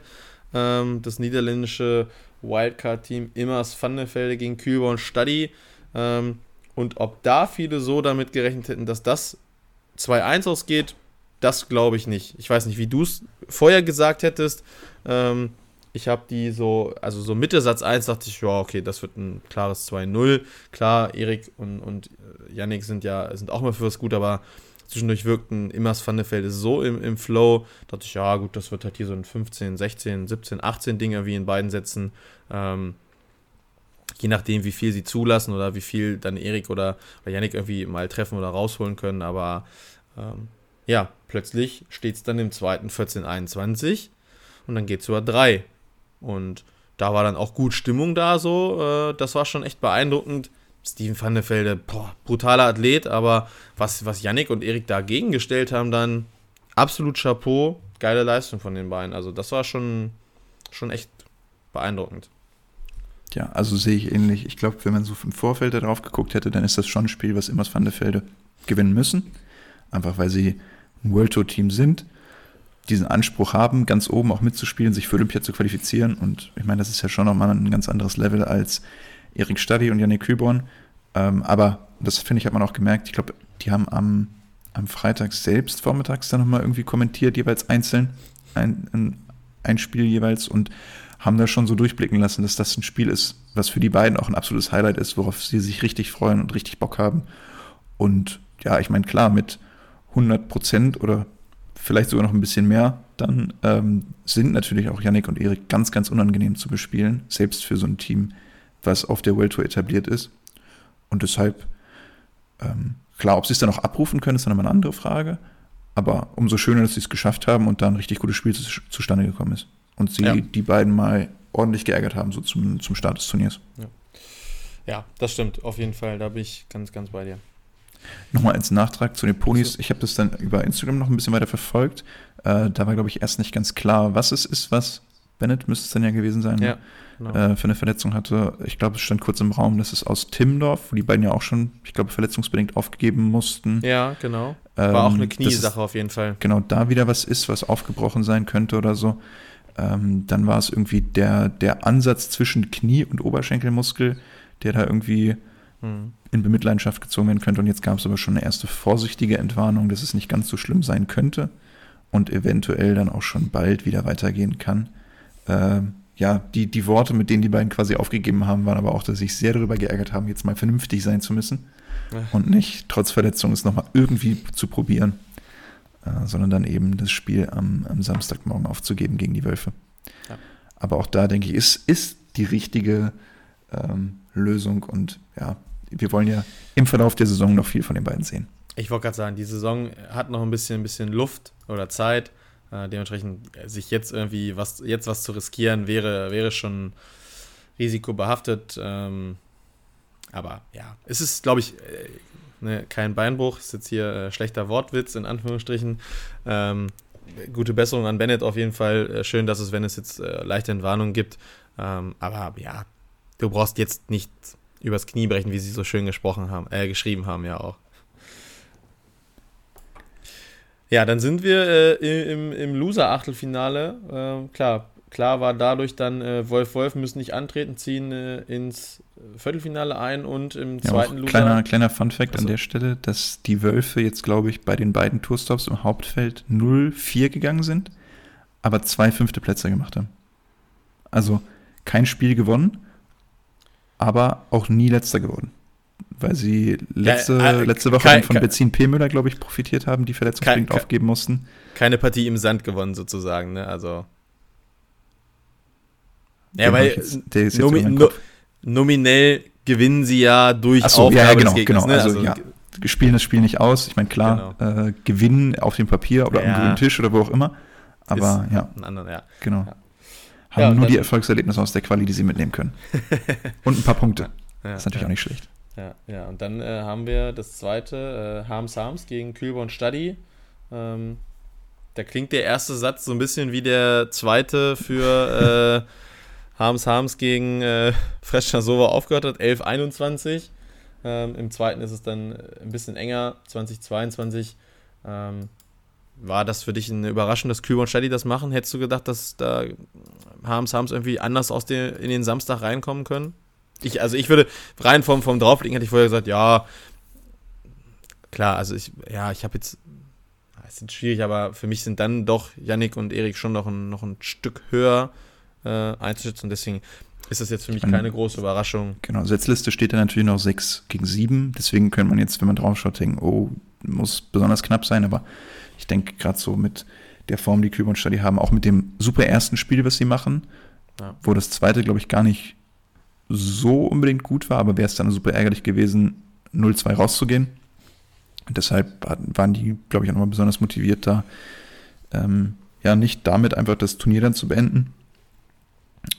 [0.54, 2.08] Ähm, das niederländische
[2.42, 5.52] Wildcard-Team Immers Vandenvelde gegen Kühlborn Stadi.
[5.94, 6.40] Ähm,
[6.80, 9.38] und ob da viele so damit gerechnet hätten, dass das
[9.98, 10.96] 2-1 ausgeht,
[11.42, 12.36] das glaube ich nicht.
[12.38, 14.64] Ich weiß nicht, wie du es vorher gesagt hättest.
[15.06, 15.52] Ähm,
[15.92, 19.18] Ich habe die so, also so Mitte Satz 1 dachte ich, ja, okay, das wird
[19.18, 20.42] ein klares 2-0.
[20.72, 24.42] Klar, Erik und, und äh, Yannick sind ja, sind auch mal für was gut, aber
[24.88, 28.86] zwischendurch wirkten Immers Van der so im, im Flow, dachte ich, ja, gut, das wird
[28.86, 32.12] halt hier so ein 15, 16, 17, 18 Dinger wie in beiden Sätzen.
[32.52, 32.96] Ähm,
[34.22, 37.86] je nachdem, wie viel sie zulassen oder wie viel dann Erik oder, oder Yannick irgendwie
[37.86, 39.22] mal treffen oder rausholen können.
[39.22, 39.66] Aber
[40.18, 40.50] ähm,
[40.86, 44.10] ja, plötzlich steht es dann im zweiten 14-21
[44.68, 45.64] und dann geht es über drei.
[46.20, 46.66] Und
[46.98, 49.12] da war dann auch gut Stimmung da so.
[49.12, 50.52] Äh, das war schon echt beeindruckend.
[50.86, 55.72] Steven van der Velde, boah, brutaler Athlet, aber was, was Yannick und Erik dagegen gestellt
[55.72, 56.26] haben, dann
[56.76, 59.14] absolut Chapeau, geile Leistung von den beiden.
[59.14, 60.12] Also das war schon,
[60.72, 61.10] schon echt
[61.74, 62.30] beeindruckend.
[63.34, 64.46] Ja, also sehe ich ähnlich.
[64.46, 67.10] Ich glaube, wenn man so im Vorfeld darauf geguckt hätte, dann ist das schon ein
[67.10, 68.24] Spiel, was Immers van der Velde
[68.66, 69.32] gewinnen müssen.
[69.92, 70.60] Einfach weil sie
[71.04, 72.06] ein World Tour Team sind,
[72.90, 76.16] diesen Anspruch haben, ganz oben auch mitzuspielen, sich für Olympia zu qualifizieren.
[76.16, 78.82] Und ich meine, das ist ja schon nochmal ein ganz anderes Level als
[79.36, 80.64] Erik Stadi und Janik Küborn.
[81.14, 83.08] Ähm, aber das finde ich, hat man auch gemerkt.
[83.08, 84.28] Ich glaube, die haben am,
[84.74, 88.10] am Freitag selbst vormittags dann nochmal irgendwie kommentiert, jeweils einzeln,
[88.56, 89.18] ein, ein,
[89.64, 90.70] ein Spiel jeweils und
[91.20, 94.18] haben da schon so durchblicken lassen, dass das ein Spiel ist, was für die beiden
[94.18, 97.24] auch ein absolutes Highlight ist, worauf sie sich richtig freuen und richtig Bock haben.
[97.98, 99.60] Und ja, ich meine, klar, mit
[100.12, 101.26] 100 Prozent oder
[101.76, 105.92] vielleicht sogar noch ein bisschen mehr, dann ähm, sind natürlich auch Yannick und Erik ganz,
[105.92, 108.32] ganz unangenehm zu bespielen, selbst für so ein Team,
[108.82, 110.32] was auf der World Tour etabliert ist.
[111.10, 111.68] Und deshalb,
[112.62, 115.38] ähm, klar, ob sie es dann auch abrufen können, ist dann immer eine andere Frage.
[115.96, 118.64] Aber umso schöner, dass sie es geschafft haben und da ein richtig gutes Spiel zu,
[118.90, 119.68] zustande gekommen ist
[120.00, 120.36] und sie ja.
[120.36, 123.60] die beiden mal ordentlich geärgert haben, so zum, zum Start des Turniers.
[123.78, 123.86] Ja.
[124.88, 126.18] ja, das stimmt, auf jeden Fall.
[126.18, 127.38] Da bin ich ganz, ganz bei dir.
[128.32, 129.78] Nochmal als Nachtrag zu den Ponys.
[129.78, 132.04] Ich habe das dann über Instagram noch ein bisschen weiter verfolgt.
[132.44, 135.02] Äh, da war, glaube ich, erst nicht ganz klar, was es ist, was
[135.38, 136.78] Bennett müsste es dann ja gewesen sein, ja,
[137.18, 137.32] genau.
[137.32, 138.54] äh, für eine Verletzung hatte.
[138.66, 141.32] Ich glaube, es stand kurz im Raum, dass es aus Timmendorf, wo die beiden ja
[141.32, 143.82] auch schon, ich glaube, verletzungsbedingt aufgegeben mussten.
[143.84, 144.56] Ja, genau.
[144.76, 146.36] War ähm, auch eine Kniesache auf jeden Fall.
[146.40, 149.20] Genau, da wieder was ist, was aufgebrochen sein könnte oder so.
[149.80, 154.18] Ähm, dann war es irgendwie der, der Ansatz zwischen Knie und Oberschenkelmuskel,
[154.64, 155.36] der da irgendwie
[155.82, 156.14] hm.
[156.32, 157.62] in Bemitleidenschaft gezogen werden könnte.
[157.62, 160.58] Und jetzt gab es aber schon eine erste vorsichtige Entwarnung, dass es nicht ganz so
[160.58, 161.50] schlimm sein könnte
[162.12, 164.90] und eventuell dann auch schon bald wieder weitergehen kann.
[165.48, 169.04] Ähm, ja, die, die Worte, mit denen die beiden quasi aufgegeben haben, waren aber auch,
[169.04, 171.60] dass sie sich sehr darüber geärgert haben, jetzt mal vernünftig sein zu müssen
[172.34, 175.14] und nicht trotz Verletzung es nochmal irgendwie zu probieren
[176.06, 179.74] äh, sondern dann eben das Spiel am, am, Samstagmorgen aufzugeben gegen die Wölfe.
[180.30, 180.38] Ja.
[180.76, 183.12] Aber auch da, denke ich, ist, ist die richtige
[183.72, 185.58] ähm, Lösung und ja,
[185.90, 186.46] wir wollen ja
[186.76, 188.48] im Verlauf der Saison noch viel von den beiden sehen.
[188.76, 192.32] Ich wollte gerade sagen, die Saison hat noch ein bisschen, ein bisschen Luft oder Zeit.
[192.72, 196.94] Äh, dementsprechend sich jetzt irgendwie was, jetzt was zu riskieren, wäre, wäre schon
[197.80, 198.80] risikobehaftet.
[198.82, 199.38] Ähm,
[200.32, 202.10] aber ja, es ist, glaube ich, äh,
[202.62, 206.00] Ne, kein Beinbruch, ist jetzt hier äh, schlechter Wortwitz in Anführungsstrichen.
[206.46, 206.88] Ähm,
[207.54, 209.10] gute Besserung an Bennett auf jeden Fall.
[209.10, 211.38] Äh, schön, dass es, wenn es jetzt äh, leichte Entwarnung gibt.
[211.78, 212.86] Ähm, aber ja,
[213.38, 214.32] du brauchst jetzt nicht
[214.82, 217.78] übers Knie brechen, wie sie so schön gesprochen haben, äh, geschrieben haben, ja auch.
[220.90, 223.96] Ja, dann sind wir äh, im, im Loser-Achtelfinale.
[224.12, 229.02] Ähm, klar, Klar war dadurch dann, äh, Wolf Wolf müssen nicht antreten, ziehen äh, ins
[229.38, 231.30] Viertelfinale ein und im ja, zweiten Loser.
[231.30, 232.44] Kleiner, kleiner Fun-Fact also.
[232.44, 236.46] an der Stelle, dass die Wölfe jetzt, glaube ich, bei den beiden Tourstops im Hauptfeld
[236.50, 237.90] 0-4 gegangen sind,
[238.62, 240.10] aber zwei fünfte Plätze gemacht haben.
[241.10, 241.42] Also
[241.86, 242.78] kein Spiel gewonnen,
[243.98, 245.52] aber auch nie letzter geworden.
[246.20, 248.88] Weil sie letzte, ja, äh, letzte Woche kein, von Benzin P.
[248.88, 251.48] Müller, glaube ich, profitiert haben, die verletzungsbedingt aufgeben mussten.
[251.76, 253.68] Keine Partie im Sand gewonnen, sozusagen, ne?
[253.68, 254.06] Also.
[256.54, 258.10] Ja, weil jetzt, nomi no,
[258.62, 261.96] nominell gewinnen sie ja durch Ach so, ja, ja, genau, Gegners, genau.
[261.96, 262.02] Ne?
[262.02, 262.36] Also, also, ja,
[262.86, 263.88] spielen das Spiel nicht aus.
[263.88, 264.88] Ich meine, klar, genau.
[264.88, 266.54] äh, gewinnen auf dem Papier oder ja.
[266.54, 267.56] am grünen Tisch oder wo auch immer.
[268.08, 268.70] Aber Ist ja.
[268.82, 269.24] Anderen, ja.
[269.42, 269.68] Genau.
[270.50, 272.74] Haben nur die Erfolgserlebnisse aus der Quali, die sie mitnehmen können.
[273.64, 274.30] und ein paar Punkte.
[274.64, 275.48] das ist natürlich auch nicht schlecht.
[275.78, 276.26] Ja, ja.
[276.26, 280.18] und dann äh, haben wir das zweite, äh, Harms Harms gegen Kühlborn und Stadi.
[280.72, 281.18] Ähm,
[281.94, 286.09] da klingt der erste Satz so ein bisschen wie der zweite für äh,
[286.60, 290.50] Harms Harms gegen äh, Sova aufgehört hat, 11-21.
[291.06, 294.58] Ähm, Im zweiten ist es dann äh, ein bisschen enger, 2022.
[295.06, 295.48] Ähm,
[296.18, 298.52] war das für dich ein Überraschung, dass Kühl und Stadi das machen?
[298.52, 299.64] Hättest du gedacht, dass da
[300.44, 303.34] Harms Harms irgendwie anders aus den, in den Samstag reinkommen können?
[303.82, 304.46] Ich, also ich würde,
[304.82, 306.66] rein vom, vom Draufblicken hätte ich vorher gesagt, ja,
[308.32, 309.78] klar, also ich, ja, ich habe jetzt,
[310.68, 313.88] es ist schwierig, aber für mich sind dann doch Yannick und Erik schon noch ein,
[313.88, 315.12] noch ein Stück höher
[315.64, 316.50] äh, einzuschätzen.
[316.50, 316.82] Deswegen
[317.30, 318.96] ist das jetzt für mich keine große Überraschung.
[319.02, 321.52] Genau, Setzliste steht da natürlich noch 6 gegen 7.
[321.58, 323.52] Deswegen könnte man jetzt, wenn man drauf schaut, denken, oh,
[323.84, 325.06] muss besonders knapp sein.
[325.06, 325.24] Aber
[325.78, 326.86] ich denke gerade so mit
[327.30, 330.06] der Form, die Kübe und Stadi haben, auch mit dem super ersten Spiel, was sie
[330.06, 330.44] machen,
[331.00, 331.16] ja.
[331.22, 332.56] wo das zweite, glaube ich, gar nicht
[333.30, 337.48] so unbedingt gut war, aber wäre es dann super ärgerlich gewesen, 0-2 rauszugehen.
[338.48, 341.24] Und deshalb waren die, glaube ich, auch nochmal besonders motiviert da,
[342.12, 344.94] ähm, ja, nicht damit einfach das Turnier dann zu beenden.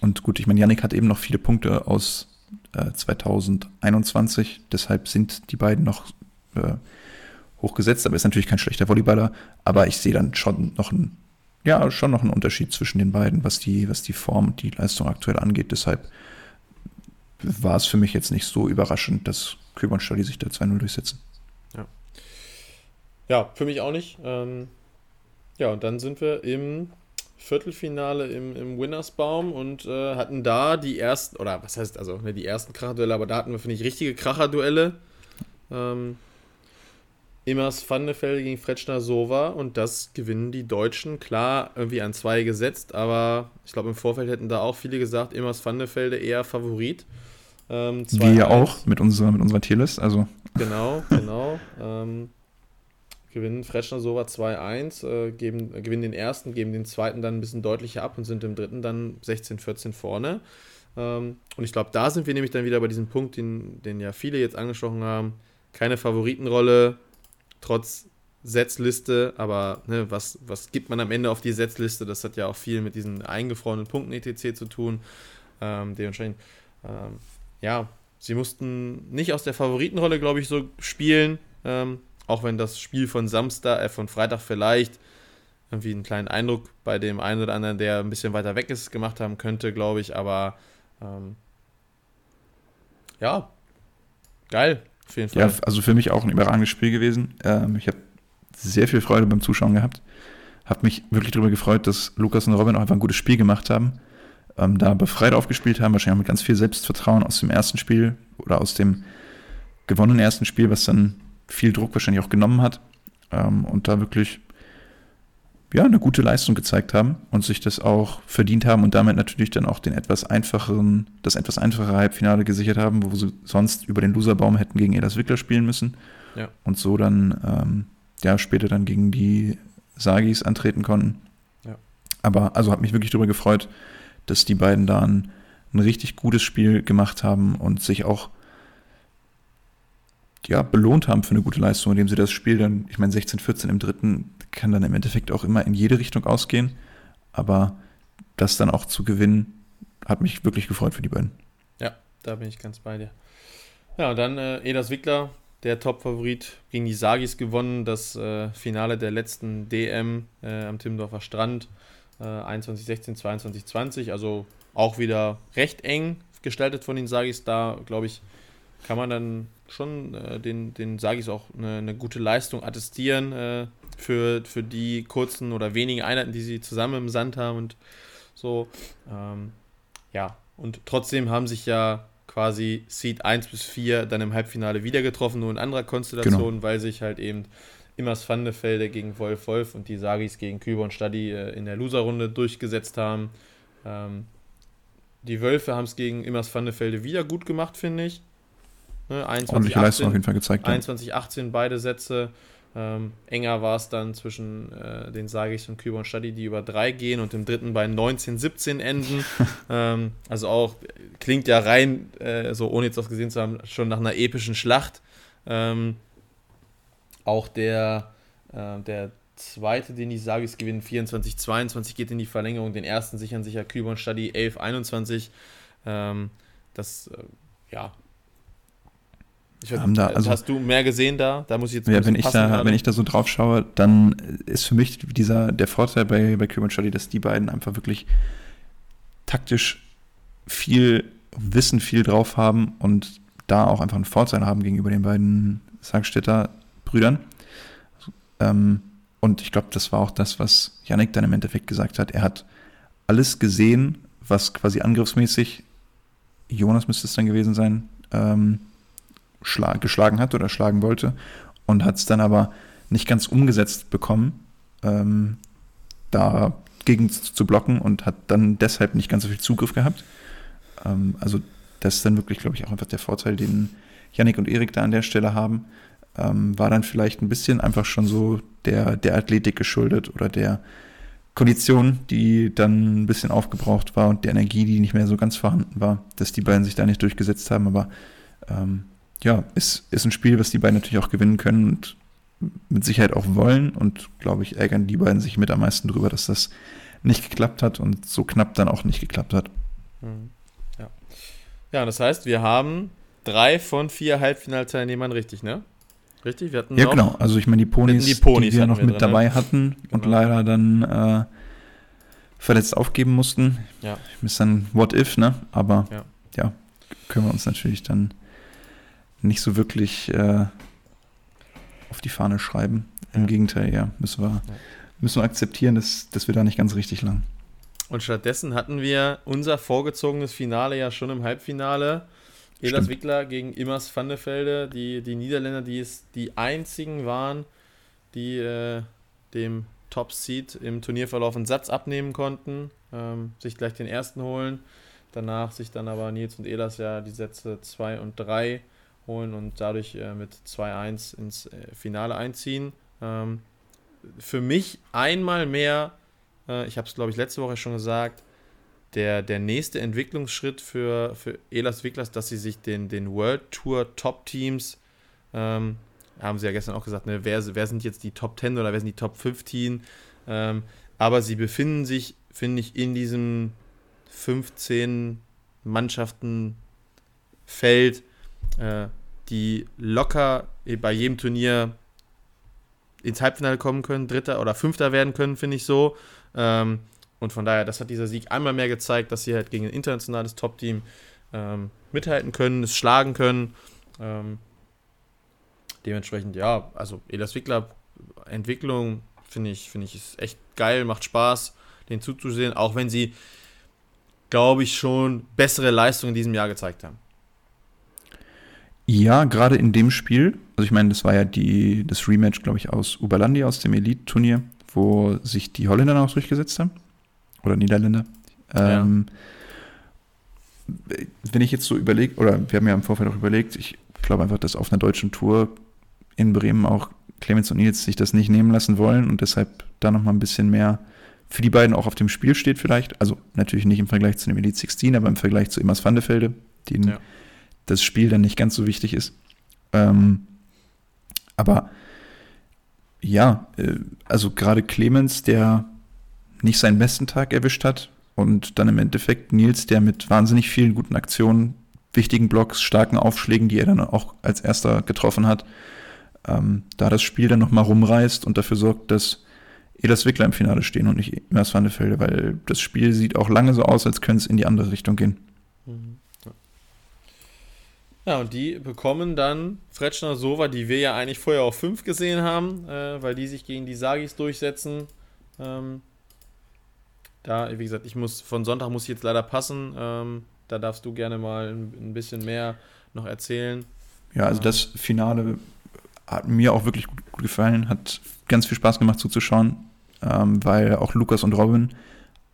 [0.00, 2.28] Und gut, ich meine, Yannick hat eben noch viele Punkte aus
[2.72, 6.06] äh, 2021, deshalb sind die beiden noch
[6.54, 6.74] äh,
[7.62, 9.32] hochgesetzt, aber ist natürlich kein schlechter Volleyballer,
[9.64, 11.16] aber ich sehe dann schon noch einen,
[11.64, 14.70] ja, schon noch einen Unterschied zwischen den beiden, was die, was die Form und die
[14.70, 15.72] Leistung aktuell angeht.
[15.72, 16.08] Deshalb
[17.42, 20.78] war es für mich jetzt nicht so überraschend, dass Küber und Stadi sich da 2-0
[20.78, 21.20] durchsetzen.
[21.74, 21.86] Ja.
[23.28, 24.18] ja, für mich auch nicht.
[24.24, 24.68] Ähm,
[25.58, 26.90] ja, und dann sind wir im
[27.40, 32.34] Viertelfinale im, im Winnersbaum und äh, hatten da die ersten, oder was heißt, also ne,
[32.34, 34.96] die ersten Kracherduelle, aber da hatten wir, finde ich, richtige Kracherduelle.
[35.70, 36.16] Ähm,
[37.46, 41.18] Immers Vandefelde gegen Fretschner Sova und das gewinnen die Deutschen.
[41.18, 45.32] Klar, irgendwie an zwei gesetzt, aber ich glaube, im Vorfeld hätten da auch viele gesagt,
[45.32, 47.06] Immers Vandefelde eher Favorit.
[47.70, 50.28] Ähm, Wir ja auch mit unserer, mit unserer Tierlist, also.
[50.54, 51.58] Genau, genau.
[51.80, 52.28] ähm,
[53.32, 57.62] gewinnen Fretschner Sova 2-1, äh, äh, gewinnen den ersten, geben den zweiten dann ein bisschen
[57.62, 60.40] deutlicher ab und sind im dritten dann 16-14 vorne.
[60.96, 64.00] Ähm, und ich glaube, da sind wir nämlich dann wieder bei diesem Punkt, den, den
[64.00, 65.34] ja viele jetzt angesprochen haben.
[65.72, 66.98] Keine Favoritenrolle,
[67.60, 68.06] trotz
[68.42, 72.06] Setzliste, aber ne, was, was gibt man am Ende auf die Setzliste?
[72.06, 74.54] Das hat ja auch viel mit diesen eingefrorenen Punkten etc.
[74.56, 75.00] zu tun.
[75.60, 76.36] Ähm, dementsprechend
[76.84, 77.18] ähm,
[77.60, 81.38] ja, sie mussten nicht aus der Favoritenrolle, glaube ich, so spielen.
[81.64, 81.98] Ähm,
[82.30, 84.98] auch wenn das Spiel von Samstag, äh, von Freitag vielleicht
[85.70, 88.90] irgendwie einen kleinen Eindruck bei dem einen oder anderen, der ein bisschen weiter weg ist,
[88.90, 90.16] gemacht haben könnte, glaube ich.
[90.16, 90.56] Aber
[91.00, 91.36] ähm,
[93.20, 93.50] ja,
[94.50, 95.48] geil, auf jeden Fall.
[95.48, 97.34] Ja, also für mich auch ein überragendes Spiel gewesen.
[97.44, 97.98] Ähm, ich habe
[98.56, 100.02] sehr viel Freude beim Zuschauen gehabt.
[100.64, 103.70] Habe mich wirklich darüber gefreut, dass Lukas und Robin auch einfach ein gutes Spiel gemacht
[103.70, 104.00] haben
[104.60, 108.16] ähm, da befreit aufgespielt haben, wahrscheinlich auch mit ganz viel Selbstvertrauen aus dem ersten Spiel
[108.38, 109.04] oder aus dem
[109.86, 111.16] gewonnenen ersten Spiel, was dann
[111.50, 112.80] viel Druck wahrscheinlich auch genommen hat
[113.30, 114.40] ähm, und da wirklich
[115.72, 119.50] ja, eine gute Leistung gezeigt haben und sich das auch verdient haben und damit natürlich
[119.50, 124.00] dann auch den etwas einfacheren, das etwas einfachere Halbfinale gesichert haben, wo sie sonst über
[124.00, 125.96] den Loserbaum hätten gegen Elas Wickler spielen müssen.
[126.34, 126.48] Ja.
[126.64, 127.84] Und so dann, ähm,
[128.24, 129.58] ja, später dann gegen die
[129.96, 131.20] Sagis antreten konnten.
[131.64, 131.76] Ja.
[132.22, 133.68] Aber also hat mich wirklich darüber gefreut,
[134.26, 135.30] dass die beiden da ein,
[135.72, 138.30] ein richtig gutes Spiel gemacht haben und sich auch
[140.46, 143.68] ja, belohnt haben für eine gute Leistung, indem sie das Spiel dann, ich meine, 16-14
[143.68, 146.72] im dritten kann dann im Endeffekt auch immer in jede Richtung ausgehen,
[147.32, 147.76] aber
[148.36, 149.64] das dann auch zu gewinnen,
[150.06, 151.30] hat mich wirklich gefreut für die beiden.
[151.80, 153.10] Ja, da bin ich ganz bei dir.
[153.98, 155.30] Ja, dann äh, Edas Wickler,
[155.62, 161.20] der Top-Favorit, gegen die Sagis gewonnen, das äh, Finale der letzten DM äh, am Timmendorfer
[161.20, 161.68] Strand.
[162.22, 164.12] 21, 16, 22, 20.
[164.12, 167.44] Also auch wieder recht eng gestaltet von den Sagis.
[167.44, 168.20] Da, glaube ich,
[168.86, 173.66] kann man dann schon äh, den, den Sagis auch eine, eine, gute Leistung attestieren äh,
[173.96, 177.76] für, für die kurzen oder wenigen Einheiten, die sie zusammen im Sand haben und
[178.34, 178.68] so.
[179.10, 179.52] Ähm,
[180.12, 185.02] ja, und trotzdem haben sich ja quasi Seed 1 bis 4 dann im Halbfinale wieder
[185.02, 186.62] getroffen, nur in anderer Konstellation, genau.
[186.62, 187.44] weil sich halt eben
[187.96, 191.76] Immers Vandefelde gegen Wolf Wolf und die Sagis gegen Küber und Stadi äh, in der
[191.76, 193.30] Loserrunde durchgesetzt haben.
[193.84, 194.26] Ähm,
[195.22, 198.22] die Wölfe haben es gegen Immers Vandefelde wieder gut gemacht, finde ich.
[199.10, 200.66] Ne, 21, 18, auf jeden Fall gezeigt.
[200.66, 202.30] 21, 18 beide Sätze.
[202.76, 206.62] Ähm, enger war es dann zwischen äh, den Sagis und Küber und Stadi, die über
[206.62, 209.24] drei gehen und im dritten bei 19, 17 enden.
[209.68, 210.76] ähm, also auch
[211.18, 214.54] klingt ja rein, äh, so ohne jetzt was gesehen zu haben, schon nach einer epischen
[214.54, 215.02] Schlacht.
[215.46, 215.96] Ähm,
[217.24, 218.12] auch der,
[218.52, 222.72] äh, der zweite, den die Sagis gewinnen, 24, 22 geht in die Verlängerung.
[222.72, 225.32] Den ersten sichern sich ja Küber und Stadi 11, 21.
[225.84, 226.30] Ähm,
[226.74, 227.24] das, äh,
[227.72, 227.92] ja.
[229.68, 231.44] Weiß, da, also, hast du mehr gesehen da?
[231.46, 234.16] Da muss ich jetzt ja, wenn ich da, wenn ich da so drauf schaue, dann
[234.46, 238.06] ist für mich dieser der Vorteil bei, bei und Stadi, dass die beiden einfach wirklich
[239.26, 239.82] taktisch
[240.46, 241.04] viel
[241.36, 246.50] Wissen, viel drauf haben und da auch einfach einen Vorteil haben gegenüber den beiden Sagstädter
[246.84, 247.18] Brüdern.
[248.38, 248.80] Ähm,
[249.20, 252.12] und ich glaube, das war auch das, was Yannick dann im Endeffekt gesagt hat.
[252.12, 252.46] Er hat
[253.06, 255.64] alles gesehen, was quasi angriffsmäßig,
[256.48, 258.60] Jonas müsste es dann gewesen sein, ähm,
[259.80, 261.14] geschlagen hat oder schlagen wollte
[261.66, 262.52] und hat es dann aber
[262.88, 264.40] nicht ganz umgesetzt bekommen,
[264.82, 265.36] ähm,
[266.10, 266.52] da
[266.84, 270.04] gegen zu blocken und hat dann deshalb nicht ganz so viel Zugriff gehabt.
[270.84, 271.40] Ähm, also
[271.80, 273.70] das ist dann wirklich, glaube ich, auch einfach der Vorteil, den
[274.12, 275.66] Yannick und Erik da an der Stelle haben.
[276.16, 280.60] Ähm, war dann vielleicht ein bisschen einfach schon so der, der Athletik geschuldet oder der
[281.34, 285.36] Kondition, die dann ein bisschen aufgebraucht war und der Energie, die nicht mehr so ganz
[285.36, 287.68] vorhanden war, dass die beiden sich da nicht durchgesetzt haben.
[287.68, 287.88] Aber
[288.48, 288.84] ähm,
[289.22, 291.96] ja, ist, ist ein Spiel, was die beiden natürlich auch gewinnen können und
[292.68, 293.70] mit Sicherheit auch wollen.
[293.70, 296.50] Und glaube ich, ärgern die beiden sich mit am meisten drüber, dass das
[297.02, 299.50] nicht geklappt hat und so knapp dann auch nicht geklappt hat.
[300.00, 300.30] Mhm.
[300.78, 300.90] Ja.
[301.72, 302.90] Ja, das heißt, wir haben
[303.24, 305.62] drei von vier Halbfinalteilnehmern richtig, ne?
[306.24, 306.52] Richtig?
[306.52, 307.16] Wir hatten ja, genau.
[307.18, 309.34] Also ich meine, die Ponys, die, Ponys die wir noch wir mit drin, dabei ne?
[309.34, 309.94] hatten genau.
[309.94, 311.24] und leider dann äh,
[312.38, 313.58] verletzt aufgeben mussten.
[313.80, 313.96] Ja.
[314.20, 315.34] Ist dann What If, ne?
[315.50, 316.04] Aber ja.
[316.36, 316.52] ja,
[317.08, 318.12] können wir uns natürlich dann
[319.22, 320.46] nicht so wirklich äh,
[321.90, 322.88] auf die Fahne schreiben.
[323.12, 323.26] Im ja.
[323.26, 324.42] Gegenteil, ja, müssen wir,
[325.00, 327.22] müssen wir akzeptieren, dass, dass wir da nicht ganz richtig lang.
[327.88, 332.06] Und stattdessen hatten wir unser vorgezogenes Finale ja schon im Halbfinale.
[332.62, 337.46] Elas Wickler gegen Immers van der Velde, die, die Niederländer, die es die einzigen waren,
[338.14, 338.82] die äh,
[339.34, 344.60] dem Top Seed im Turnierverlauf einen Satz abnehmen konnten, ähm, sich gleich den ersten holen.
[345.12, 348.60] Danach sich dann aber Nils und Elas ja die Sätze 2 und 3
[349.10, 352.72] holen und dadurch äh, mit 2-1 ins äh, Finale einziehen.
[353.02, 353.40] Ähm,
[354.18, 355.92] für mich einmal mehr,
[356.48, 358.22] äh, ich habe es glaube ich letzte Woche schon gesagt,
[358.94, 363.94] der, der nächste Entwicklungsschritt für, für Elas Wicklers, dass sie sich den, den World Tour
[363.96, 364.78] Top Teams,
[365.32, 365.76] ähm,
[366.20, 368.72] haben sie ja gestern auch gesagt, ne, wer, wer sind jetzt die Top 10 oder
[368.72, 369.82] wer sind die Top 15?
[370.26, 370.62] Ähm,
[370.98, 373.52] aber sie befinden sich, finde ich, in diesem
[374.10, 375.20] 15
[375.64, 376.56] Mannschaften
[377.46, 378.02] Feld,
[378.58, 378.88] äh,
[379.30, 380.48] die locker
[380.80, 381.74] bei jedem Turnier
[383.02, 385.96] ins Halbfinale kommen können, Dritter oder Fünfter werden können, finde ich so.
[386.34, 386.80] Ähm,
[387.18, 389.72] und von daher, das hat dieser Sieg einmal mehr gezeigt, dass sie halt gegen ein
[389.72, 390.82] internationales Top-Team
[391.32, 393.54] ähm, mithalten können, es schlagen können.
[394.00, 394.38] Ähm,
[395.86, 397.70] dementsprechend, ja, also Elas Wickler
[398.26, 401.54] Entwicklung finde ich, finde ich, ist echt geil, macht Spaß,
[401.88, 403.14] den zuzusehen, auch wenn sie,
[404.30, 406.98] glaube ich, schon bessere Leistungen in diesem Jahr gezeigt haben.
[408.92, 412.58] Ja, gerade in dem Spiel, also ich meine, das war ja die, das Rematch, glaube
[412.58, 414.42] ich, aus Uberlandi, aus dem Elite-Turnier,
[414.74, 416.72] wo sich die Holländer noch durchgesetzt haben.
[417.44, 418.04] Oder Niederländer.
[418.52, 419.06] Ähm,
[420.66, 420.96] ja.
[421.30, 424.24] Wenn ich jetzt so überlege, oder wir haben ja im Vorfeld auch überlegt, ich glaube
[424.24, 425.50] einfach, dass auf einer deutschen Tour
[426.16, 429.92] in Bremen auch Clemens und Nils sich das nicht nehmen lassen wollen und deshalb da
[429.92, 430.80] nochmal ein bisschen mehr
[431.28, 433.00] für die beiden auch auf dem Spiel steht vielleicht.
[433.00, 436.32] Also natürlich nicht im Vergleich zu dem Elite 16, aber im Vergleich zu Immers Vandefelde,
[436.68, 436.98] denen ja.
[437.70, 439.14] Das Spiel dann nicht ganz so wichtig ist.
[439.72, 440.26] Ähm,
[441.36, 441.70] aber
[443.00, 445.64] ja, äh, also gerade Clemens, der
[446.42, 447.90] nicht seinen besten Tag erwischt hat.
[448.14, 451.54] Und dann im Endeffekt Nils, der mit wahnsinnig vielen guten Aktionen,
[451.92, 455.44] wichtigen Blocks, starken Aufschlägen, die er dann auch als erster getroffen hat,
[456.26, 459.24] ähm, da das Spiel dann nochmal rumreißt und dafür sorgt, dass
[459.82, 463.54] Elas Wickler im Finale stehen und nicht Imers Vandefelde, weil das Spiel sieht auch lange
[463.54, 465.16] so aus, als könnte es in die andere Richtung gehen.
[465.66, 465.99] Mhm.
[468.06, 472.22] Ja, und die bekommen dann Fretschner Sova, die wir ja eigentlich vorher auf 5 gesehen
[472.22, 474.86] haben, äh, weil die sich gegen die Sagis durchsetzen.
[475.38, 475.82] Ähm,
[477.22, 479.74] da, wie gesagt, ich muss von Sonntag muss ich jetzt leider passen.
[479.78, 482.56] Ähm, da darfst du gerne mal ein, ein, bisschen mehr
[482.94, 483.64] noch erzählen.
[484.14, 485.38] Ja, also das Finale
[486.06, 489.56] hat mir auch wirklich gut, gut gefallen, hat ganz viel Spaß gemacht zuzuschauen,
[490.02, 491.70] ähm, weil auch Lukas und Robin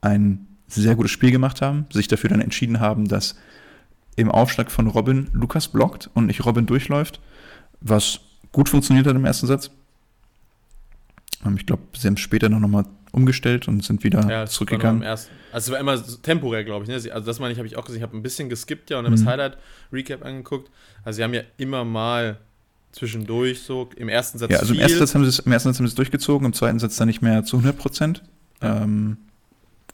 [0.01, 3.37] ein sehr gutes Spiel gemacht haben, sich dafür dann entschieden haben, dass
[4.17, 7.21] im Aufschlag von Robin Lukas blockt und nicht Robin durchläuft,
[7.81, 8.21] was
[8.53, 9.71] gut funktioniert hat im ersten Satz.
[11.45, 15.03] Ähm, ich glaube, sie haben später noch mal umgestellt und sind wieder ja, zurückgegangen.
[15.03, 16.89] also es war immer temporär, glaube ich.
[16.89, 17.13] Ne?
[17.13, 17.99] Also das meine ich, habe ich auch gesehen.
[17.99, 19.13] Ich habe ein bisschen geskippt ja und mhm.
[19.13, 20.71] das Highlight-Recap angeguckt.
[21.05, 22.39] Also sie haben ja immer mal
[22.93, 24.51] zwischendurch so im ersten Satz.
[24.51, 26.47] Ja, also im ersten Satz, haben sie es, im ersten Satz haben sie es durchgezogen,
[26.47, 28.23] im zweiten Satz dann nicht mehr zu 100 Prozent.
[28.63, 29.19] Ähm,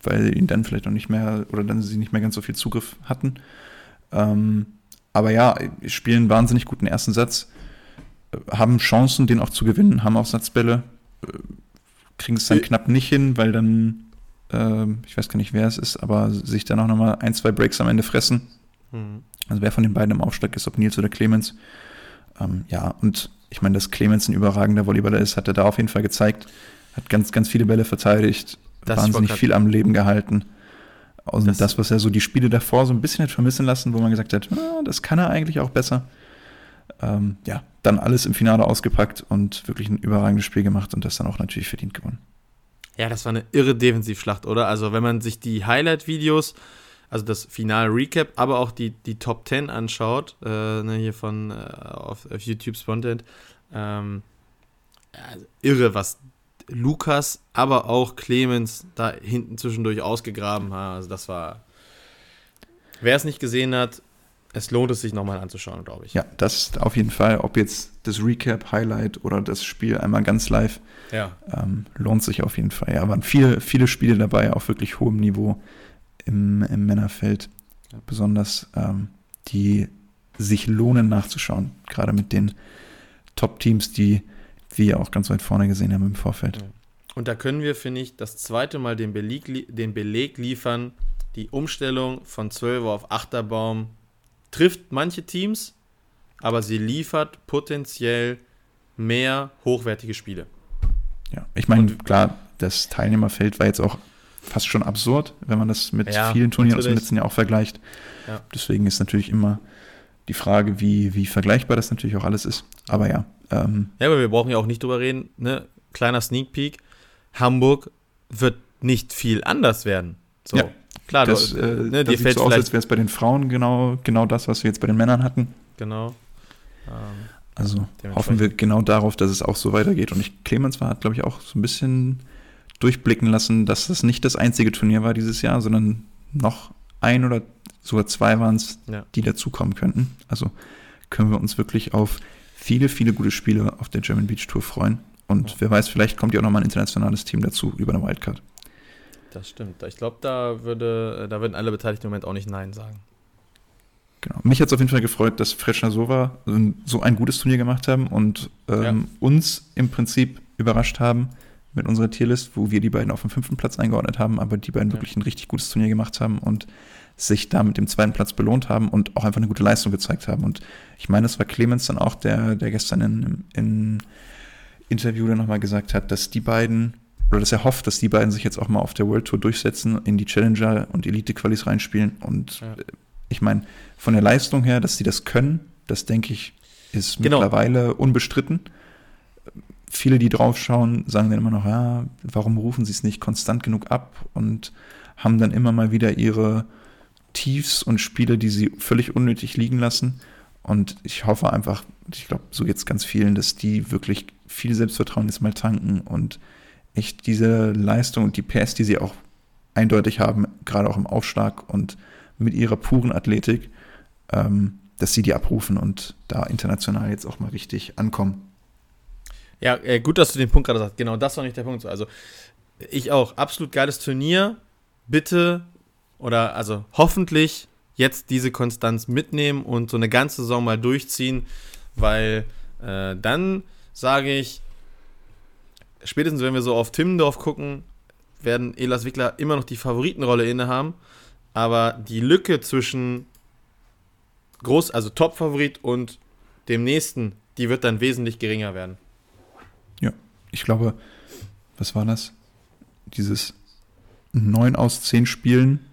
[0.02, 2.54] weil ihnen dann vielleicht noch nicht mehr oder dann sie nicht mehr ganz so viel
[2.54, 3.34] Zugriff hatten.
[4.12, 4.66] Ähm,
[5.12, 5.54] aber ja,
[5.86, 7.48] spielen wahnsinnig guten ersten Satz,
[8.32, 10.82] äh, haben Chancen, den auch zu gewinnen, haben auch Satzbälle,
[11.26, 11.32] äh,
[12.18, 14.04] kriegen es dann äh, knapp nicht hin, weil dann,
[14.52, 17.52] äh, ich weiß gar nicht, wer es ist, aber sich dann auch nochmal ein, zwei
[17.52, 18.48] Breaks am Ende fressen.
[18.92, 19.22] Mhm.
[19.48, 21.54] Also wer von den beiden im Aufschlag ist, ob Nils oder Clemens.
[22.40, 25.76] Ähm, ja, und ich meine, dass Clemens ein überragender Volleyballer ist, hat er da auf
[25.76, 26.46] jeden Fall gezeigt.
[26.94, 30.44] Hat ganz, ganz viele Bälle verteidigt, das wahnsinnig viel am Leben gehalten.
[31.24, 33.92] Und das, das, was er so die Spiele davor so ein bisschen hat vermissen lassen,
[33.92, 36.04] wo man gesagt hat, ah, das kann er eigentlich auch besser.
[37.00, 41.16] Ähm, ja, dann alles im Finale ausgepackt und wirklich ein überragendes Spiel gemacht und das
[41.16, 42.18] dann auch natürlich verdient gewonnen.
[42.96, 44.66] Ja, das war eine irre Defensivschlacht, oder?
[44.66, 46.54] Also, wenn man sich die Highlight-Videos,
[47.08, 51.54] also das Final-Recap, aber auch die, die Top 10 anschaut, äh, ne, hier von äh,
[51.54, 53.24] auf, auf YouTube Spontent,
[53.72, 54.22] ähm,
[55.12, 56.18] also irre, was
[56.68, 60.96] Lukas, aber auch Clemens da hinten zwischendurch ausgegraben haben.
[60.96, 61.60] Also, das war.
[63.00, 64.00] Wer es nicht gesehen hat,
[64.52, 66.14] es lohnt es sich nochmal anzuschauen, glaube ich.
[66.14, 67.38] Ja, das auf jeden Fall.
[67.38, 71.36] Ob jetzt das Recap, Highlight oder das Spiel einmal ganz live, ja.
[71.52, 72.94] ähm, lohnt sich auf jeden Fall.
[72.94, 75.60] Ja, waren viele, viele Spiele dabei, auf wirklich hohem Niveau
[76.24, 77.48] im, im Männerfeld.
[77.92, 77.98] Ja.
[78.06, 79.08] Besonders ähm,
[79.48, 79.88] die
[80.38, 81.72] sich lohnen nachzuschauen.
[81.88, 82.52] Gerade mit den
[83.36, 84.22] Top-Teams, die
[84.76, 86.58] wir auch ganz weit vorne gesehen haben im Vorfeld.
[87.14, 90.92] Und da können wir, finde ich, das zweite Mal den Beleg, den Beleg liefern,
[91.36, 93.90] die Umstellung von 12 auf 8er Baum
[94.50, 95.74] trifft manche Teams,
[96.40, 98.38] aber sie liefert potenziell
[98.96, 100.46] mehr hochwertige Spiele.
[101.34, 103.98] Ja, ich meine, klar, das Teilnehmerfeld war jetzt auch
[104.42, 107.32] fast schon absurd, wenn man das mit ja, vielen Turnieren aus dem letzten Jahr auch
[107.32, 107.80] vergleicht.
[108.26, 108.40] Ja.
[108.54, 109.58] Deswegen ist natürlich immer
[110.28, 112.64] die Frage, wie, wie vergleichbar das natürlich auch alles ist.
[112.88, 113.24] Aber ja.
[113.52, 115.30] Ähm, ja, aber wir brauchen ja auch nicht drüber reden.
[115.36, 115.66] Ne?
[115.92, 116.78] Kleiner Sneak Peek.
[117.34, 117.90] Hamburg
[118.28, 120.16] wird nicht viel anders werden.
[120.44, 120.56] So.
[120.56, 120.70] Ja,
[121.06, 123.48] Klar, das, du, äh, ne, das sieht so aus, als wäre es bei den Frauen
[123.48, 125.48] genau, genau das, was wir jetzt bei den Männern hatten.
[125.76, 126.14] Genau.
[126.88, 130.12] Ähm, also hoffen wir genau darauf, dass es auch so weitergeht.
[130.12, 132.20] Und ich, Clemens war, hat, glaube ich, auch so ein bisschen
[132.80, 137.42] durchblicken lassen, dass das nicht das einzige Turnier war dieses Jahr, sondern noch ein oder
[137.82, 139.04] sogar zwei waren es, ja.
[139.14, 140.16] die dazukommen könnten.
[140.28, 140.50] Also
[141.10, 142.20] können wir uns wirklich auf
[142.62, 144.98] viele, viele gute Spiele auf der German Beach Tour freuen.
[145.26, 148.42] Und wer weiß, vielleicht kommt ja auch nochmal ein internationales Team dazu über eine Wildcard.
[149.32, 149.82] Das stimmt.
[149.82, 153.00] Ich glaube, da würde, da würden alle Beteiligten im Moment auch nicht Nein sagen.
[154.20, 154.38] Genau.
[154.44, 156.38] Mich hat es auf jeden Fall gefreut, dass Fretschner Sova
[156.84, 158.94] so ein gutes Turnier gemacht haben und ähm, ja.
[159.18, 161.30] uns im Prinzip überrascht haben
[161.74, 164.70] mit unserer Tierlist, wo wir die beiden auf dem fünften Platz eingeordnet haben, aber die
[164.70, 164.96] beiden ja.
[164.96, 166.68] wirklich ein richtig gutes Turnier gemacht haben und
[167.16, 170.28] sich da mit dem zweiten Platz belohnt haben und auch einfach eine gute Leistung gezeigt
[170.28, 170.44] haben.
[170.44, 170.60] Und
[170.98, 173.98] ich meine, es war Clemens dann auch, der, der gestern in, in
[174.88, 176.94] Interview dann nochmal gesagt hat, dass die beiden
[177.30, 179.38] oder dass er hofft, dass die beiden sich jetzt auch mal auf der World Tour
[179.38, 182.16] durchsetzen, in die Challenger und Elite-Qualis reinspielen.
[182.20, 182.76] Und ja.
[183.30, 183.62] Ich meine,
[183.96, 186.52] von der Leistung her, dass sie das können, das denke ich,
[186.92, 187.40] ist genau.
[187.40, 188.60] mittlerweile unbestritten.
[189.90, 193.90] Viele, die draufschauen, sagen dann immer noch, ja, warum rufen sie es nicht konstant genug
[193.90, 194.72] ab und
[195.16, 196.66] haben dann immer mal wieder ihre
[197.32, 200.20] Tiefs und Spiele, die sie völlig unnötig liegen lassen.
[200.62, 204.74] Und ich hoffe einfach, ich glaube, so geht es ganz vielen, dass die wirklich viel
[204.74, 206.38] Selbstvertrauen jetzt mal tanken und
[206.94, 209.14] echt diese Leistung und die PS, die sie auch
[209.74, 211.96] eindeutig haben, gerade auch im Aufschlag und
[212.38, 213.70] mit ihrer puren Athletik,
[214.32, 218.52] ähm, dass sie die abrufen und da international jetzt auch mal richtig ankommen.
[219.60, 220.96] Ja, äh, gut, dass du den Punkt gerade sagst.
[220.96, 221.86] Genau, das war nicht der Punkt.
[221.86, 222.06] Also,
[222.90, 223.36] ich auch.
[223.36, 224.56] Absolut geiles Turnier.
[225.06, 225.62] Bitte
[226.22, 231.46] oder also hoffentlich jetzt diese Konstanz mitnehmen und so eine ganze Saison mal durchziehen,
[231.96, 232.46] weil
[232.80, 234.62] äh, dann sage ich,
[236.04, 237.82] spätestens wenn wir so auf Timmendorf gucken,
[238.40, 240.94] werden Elas Wickler immer noch die Favoritenrolle innehaben.
[241.54, 243.26] Aber die Lücke zwischen
[244.62, 246.18] Groß, also Top-Favorit und
[246.68, 248.96] dem nächsten, die wird dann wesentlich geringer werden.
[250.00, 250.12] Ja,
[250.50, 250.94] ich glaube,
[251.76, 252.32] was war das?
[253.06, 253.54] Dieses
[254.32, 255.84] 9 aus 10 Spielen,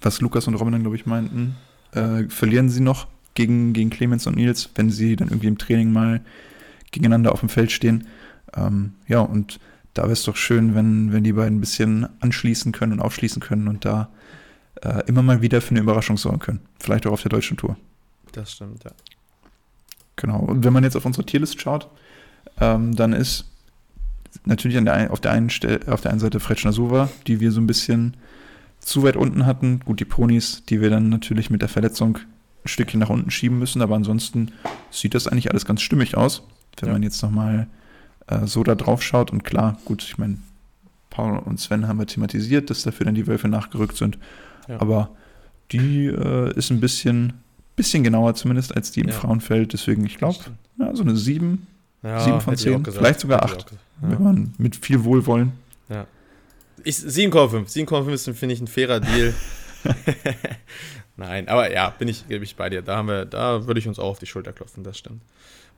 [0.00, 1.56] was Lukas und Robin dann, glaube ich, meinten,
[1.92, 5.92] äh, verlieren sie noch gegen, gegen Clemens und Nils, wenn sie dann irgendwie im Training
[5.92, 6.20] mal
[6.90, 8.06] gegeneinander auf dem Feld stehen.
[8.56, 9.58] Ähm, ja, und
[9.94, 13.40] da wäre es doch schön, wenn, wenn die beiden ein bisschen anschließen können und aufschließen
[13.40, 14.10] können und da
[14.82, 16.60] äh, immer mal wieder für eine Überraschung sorgen können.
[16.80, 17.76] Vielleicht auch auf der deutschen Tour.
[18.32, 18.90] Das stimmt, ja.
[20.16, 20.40] Genau.
[20.40, 21.88] Und wenn man jetzt auf unsere Tierlist schaut,
[22.60, 23.46] ähm, dann ist
[24.44, 25.50] natürlich der, auf, der einen
[25.86, 28.16] auf der einen Seite Fretschner Sova, die wir so ein bisschen
[28.84, 29.80] zu weit unten hatten.
[29.80, 32.18] Gut, die Ponis, die wir dann natürlich mit der Verletzung
[32.64, 34.52] ein Stückchen nach unten schieben müssen, aber ansonsten
[34.90, 36.42] sieht das eigentlich alles ganz stimmig aus.
[36.80, 36.92] Wenn ja.
[36.92, 37.68] man jetzt nochmal
[38.26, 39.30] äh, so da drauf schaut.
[39.30, 40.38] Und klar, gut, ich meine,
[41.10, 44.18] Paul und Sven haben wir thematisiert, dass dafür dann die Wölfe nachgerückt sind.
[44.68, 44.80] Ja.
[44.80, 45.10] Aber
[45.70, 47.34] die äh, ist ein bisschen,
[47.76, 49.14] bisschen genauer zumindest als die im ja.
[49.14, 49.72] Frauenfeld.
[49.72, 50.38] Deswegen, ich glaube,
[50.78, 51.66] ja, so eine 7,
[52.02, 53.66] ja, 7 von 10, vielleicht sogar 8,
[54.00, 55.52] wenn man mit viel Wohlwollen.
[55.88, 56.06] Ja.
[56.90, 57.72] 7,5.
[57.86, 59.34] 7,5 finde ich ein fairer Deal.
[61.16, 62.82] Nein, aber ja, bin ich, bin ich bei dir.
[62.82, 65.22] Da haben wir, da würde ich uns auch auf die Schulter klopfen, das stimmt.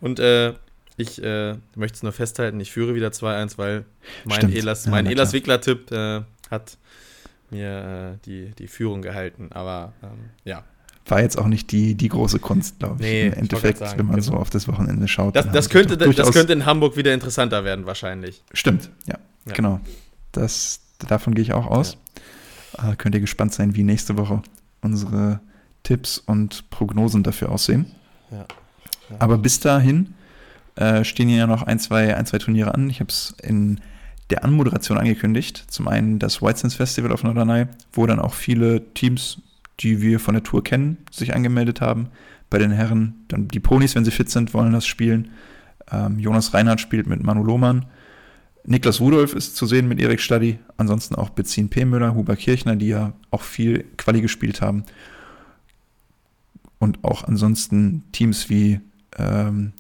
[0.01, 0.55] Und äh,
[0.97, 3.85] ich äh, möchte es nur festhalten, ich führe wieder 2-1, weil
[4.25, 4.55] mein Stimmt.
[4.55, 6.79] Elas, mein ja, Elas Wickler-Tipp äh, hat
[7.51, 9.51] mir äh, die, die Führung gehalten.
[9.53, 10.65] Aber ähm, ja.
[11.07, 13.01] War jetzt auch nicht die, die große Kunst, glaube ich.
[13.01, 14.33] Nee, Im Endeffekt, sagen, wenn man genau.
[14.33, 15.37] so auf das Wochenende schaut.
[15.37, 18.43] Das, das könnte, das könnte in Hamburg wieder interessanter werden, wahrscheinlich.
[18.53, 19.53] Stimmt, ja, ja.
[19.53, 19.81] genau.
[20.33, 21.97] Das, davon gehe ich auch aus.
[22.79, 22.93] Ja.
[22.93, 24.43] Äh, könnt ihr gespannt sein, wie nächste Woche
[24.83, 25.41] unsere
[25.83, 27.87] Tipps und Prognosen dafür aussehen.
[28.31, 28.47] Ja.
[29.11, 29.17] Ja.
[29.21, 30.15] Aber bis dahin
[30.77, 32.91] äh, stehen hier ja noch ein, zwei, ein, zwei Turniere an.
[32.91, 33.81] Ich habe es in
[34.31, 35.65] der Anmoderation angekündigt.
[35.69, 39.41] Zum einen das White Sands Festival auf Norderney, wo dann auch viele Teams,
[39.81, 42.09] die wir von der Tour kennen, sich angemeldet haben.
[42.51, 45.31] Bei den Herren dann die Ponys, wenn sie fit sind, wollen das spielen.
[45.91, 47.87] Ähm, Jonas Reinhardt spielt mit Manu Lohmann.
[48.69, 50.59] Niklas Rudolf ist zu sehen mit Erik Stadi.
[50.77, 51.85] Ansonsten auch Bezin P.
[51.85, 54.85] Müller, Huber Kirchner, die ja auch viel Quali gespielt haben.
[56.81, 58.81] Und auch ansonsten Teams wie
[59.17, 59.73] ähm,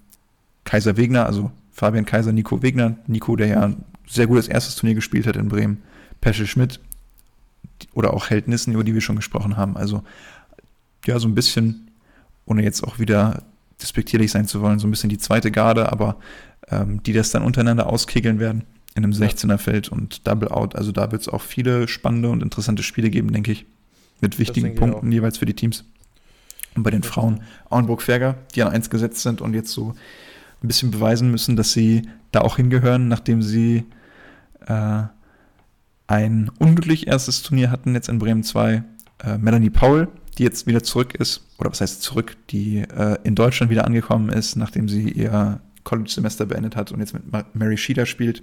[0.64, 2.96] Kaiser Wegner, also Fabian Kaiser, Nico Wegner.
[3.08, 5.82] Nico, der ja ein sehr gutes erstes Turnier gespielt hat in Bremen.
[6.20, 6.78] Pesche Schmidt
[7.92, 9.76] oder auch Held Nissen, über die wir schon gesprochen haben.
[9.76, 10.04] Also
[11.06, 11.90] ja, so ein bisschen,
[12.46, 13.42] ohne jetzt auch wieder
[13.82, 16.16] despektierlich sein zu wollen, so ein bisschen die zweite Garde, aber
[16.68, 18.64] ähm, die das dann untereinander auskegeln werden
[18.96, 20.74] in einem 16er-Feld und Double Out.
[20.74, 23.66] Also da wird es auch viele spannende und interessante Spiele geben, denke ich.
[24.22, 25.84] Mit wichtigen Punkten jeweils für die Teams.
[26.74, 29.94] Und bei den das Frauen Auenburg-Ferger, die an eins gesetzt sind und jetzt so
[30.62, 33.84] ein bisschen beweisen müssen, dass sie da auch hingehören, nachdem sie
[34.66, 35.02] äh,
[36.06, 38.82] ein unglücklich erstes Turnier hatten, jetzt in Bremen 2.
[39.22, 43.34] Äh, Melanie Paul, die jetzt wieder zurück ist, oder was heißt zurück, die äh, in
[43.34, 47.22] Deutschland wieder angekommen ist, nachdem sie ihr College-Semester beendet hat und jetzt mit
[47.54, 48.42] Mary Schieder spielt.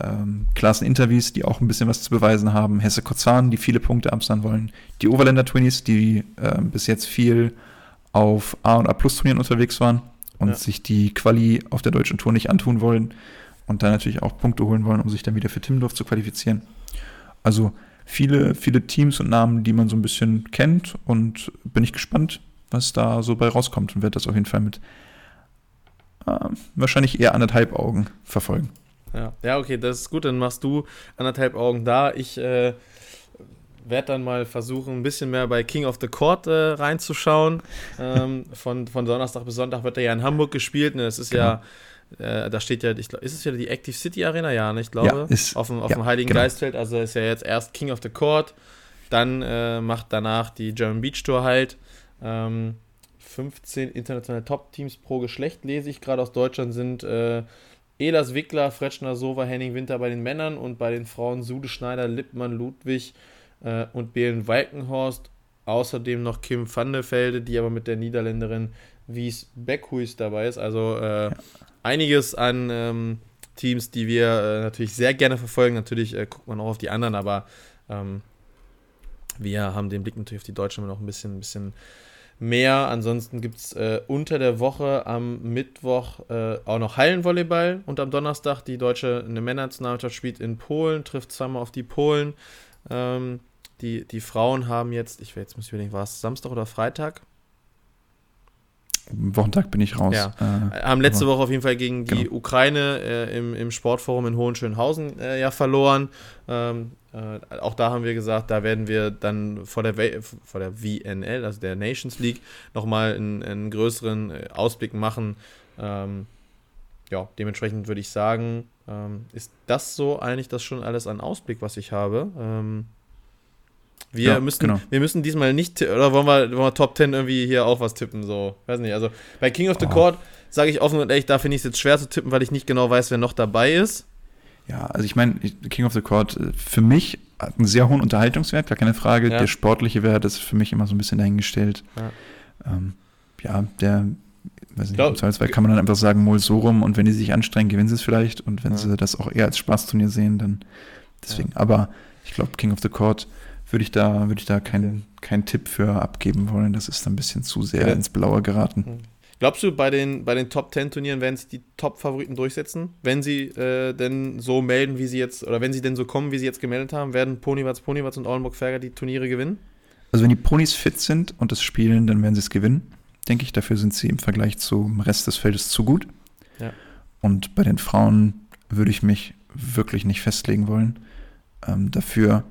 [0.00, 2.80] Ähm, Klassen Interviews, die auch ein bisschen was zu beweisen haben.
[2.80, 4.72] Hesse Kozan, die viele Punkte absahen wollen.
[5.00, 7.54] Die Overländer Twinnies, die äh, bis jetzt viel
[8.12, 10.02] auf A und A Plus Turnieren unterwegs waren
[10.38, 10.54] und ja.
[10.54, 13.14] sich die Quali auf der deutschen Tour nicht antun wollen
[13.66, 16.62] und da natürlich auch Punkte holen wollen, um sich dann wieder für Timmendorf zu qualifizieren.
[17.42, 17.72] Also
[18.04, 22.40] viele, viele Teams und Namen, die man so ein bisschen kennt und bin ich gespannt,
[22.70, 24.80] was da so bei rauskommt und werde das auf jeden Fall mit
[26.26, 26.38] äh,
[26.74, 28.70] wahrscheinlich eher anderthalb Augen verfolgen.
[29.14, 29.32] Ja.
[29.42, 30.86] ja, okay, das ist gut, dann machst du
[31.16, 32.12] anderthalb Augen da.
[32.12, 32.74] Ich äh,
[33.84, 37.62] werde dann mal versuchen, ein bisschen mehr bei King of the Court äh, reinzuschauen.
[37.98, 40.94] ähm, von, von Donnerstag bis Sonntag wird er ja in Hamburg gespielt.
[40.94, 41.06] Ne?
[41.06, 41.44] Es ist genau.
[41.44, 41.62] ja
[42.18, 44.52] äh, da steht ja, ich glaub, ist es wieder die Active City Arena?
[44.52, 45.08] Ja, ne, ich glaube.
[45.08, 46.40] Ja, ist, auf dem, auf ja, dem Heiligen genau.
[46.40, 46.74] Geistfeld.
[46.74, 48.54] Also ist ja jetzt erst King of the Court,
[49.10, 51.76] dann äh, macht danach die German Beach Tour halt.
[52.22, 52.76] Ähm,
[53.18, 57.44] 15 internationale Top-Teams pro Geschlecht, lese ich gerade aus Deutschland, sind äh,
[57.98, 62.08] Elas Wickler, Fretschner Sova, Henning Winter bei den Männern und bei den Frauen Sude Schneider,
[62.08, 63.14] Lippmann, Ludwig
[63.62, 65.30] äh, und Belen Walkenhorst.
[65.64, 68.72] Außerdem noch Kim van de Velde, die aber mit der Niederländerin
[69.06, 70.58] Wies Beckhuis dabei ist.
[70.58, 71.32] Also äh, ja
[71.82, 73.18] einiges an ähm,
[73.56, 75.74] Teams, die wir äh, natürlich sehr gerne verfolgen.
[75.74, 77.46] Natürlich äh, guckt man auch auf die anderen, aber
[77.88, 78.22] ähm,
[79.38, 81.72] wir haben den Blick natürlich auf die Deutschen noch ein bisschen, ein bisschen
[82.42, 82.88] mehr.
[82.88, 88.10] Ansonsten gibt es äh, unter der Woche am Mittwoch äh, auch noch Hallenvolleyball und am
[88.10, 92.34] Donnerstag die deutsche Männernationalmannschaft spielt in Polen, trifft zweimal auf die Polen.
[92.90, 93.40] Ähm,
[93.80, 97.22] die, die Frauen haben jetzt, ich jetzt muss ich überlegen, war es Samstag oder Freitag?
[99.10, 100.14] Wochentag bin ich raus.
[100.14, 100.32] Ja.
[100.40, 102.36] Äh, haben letzte Woche auf jeden Fall gegen die genau.
[102.36, 106.08] Ukraine äh, im, im Sportforum in Hohenschönhausen äh, ja verloren.
[106.48, 110.72] Ähm, äh, auch da haben wir gesagt, da werden wir dann vor der, vor der
[110.72, 112.40] VNL, also der Nations League,
[112.74, 115.36] nochmal einen, einen größeren äh, Ausblick machen.
[115.78, 116.26] Ähm,
[117.10, 121.58] ja, dementsprechend würde ich sagen, ähm, ist das so eigentlich das schon alles an Ausblick,
[121.60, 122.30] was ich habe.
[122.38, 122.86] Ähm,
[124.10, 124.80] wir, ja, müssen, genau.
[124.90, 127.94] wir müssen diesmal nicht, oder wollen wir, wollen wir Top 10 irgendwie hier auch was
[127.94, 128.24] tippen?
[128.24, 128.92] So, weiß nicht.
[128.92, 129.10] Also
[129.40, 129.90] bei King of the oh.
[129.90, 130.18] Court
[130.50, 132.50] sage ich offen und ehrlich, da finde ich es jetzt schwer zu tippen, weil ich
[132.50, 134.06] nicht genau weiß, wer noch dabei ist.
[134.72, 138.00] Ja, also ich meine, King of the Court äh, für mich hat einen sehr hohen
[138.00, 139.30] Unterhaltungswert, gar keine Frage.
[139.30, 139.38] Ja.
[139.38, 141.84] Der sportliche Wert ist für mich immer so ein bisschen dahingestellt.
[141.96, 142.94] Ja, ähm,
[143.42, 144.06] ja der,
[144.76, 147.04] weiß nicht, glaub, im Zweifelsfall kann man dann einfach sagen, Mol so rum und wenn
[147.04, 148.78] die sich anstrengen, gewinnen sie es vielleicht und wenn ja.
[148.78, 150.60] sie das auch eher als Spaßturnier sehen, dann
[151.22, 151.50] deswegen.
[151.54, 151.90] Aber
[152.24, 153.28] ich glaube, King of the Court
[153.70, 156.72] würde ich da, würde ich da keinen kein Tipp für abgeben wollen.
[156.72, 157.92] Das ist ein bisschen zu sehr ja.
[157.92, 159.00] ins Blaue geraten.
[159.42, 162.90] Glaubst du, bei den, bei den Top 10 Turnieren werden sich die Top-Favoriten durchsetzen?
[163.02, 166.30] Wenn sie äh, denn so melden, wie sie jetzt, oder wenn sie denn so kommen,
[166.30, 169.58] wie sie jetzt gemeldet haben, werden Ponywatz, Ponywatz und Oldenburg-Ferger die Turniere gewinnen?
[170.12, 172.92] Also wenn die Ponys fit sind und das spielen, dann werden sie es gewinnen,
[173.28, 173.50] denke ich.
[173.50, 176.06] Dafür sind sie im Vergleich zum Rest des Feldes zu gut.
[176.60, 176.72] Ja.
[177.20, 181.00] Und bei den Frauen würde ich mich wirklich nicht festlegen wollen.
[181.66, 182.44] Ähm, dafür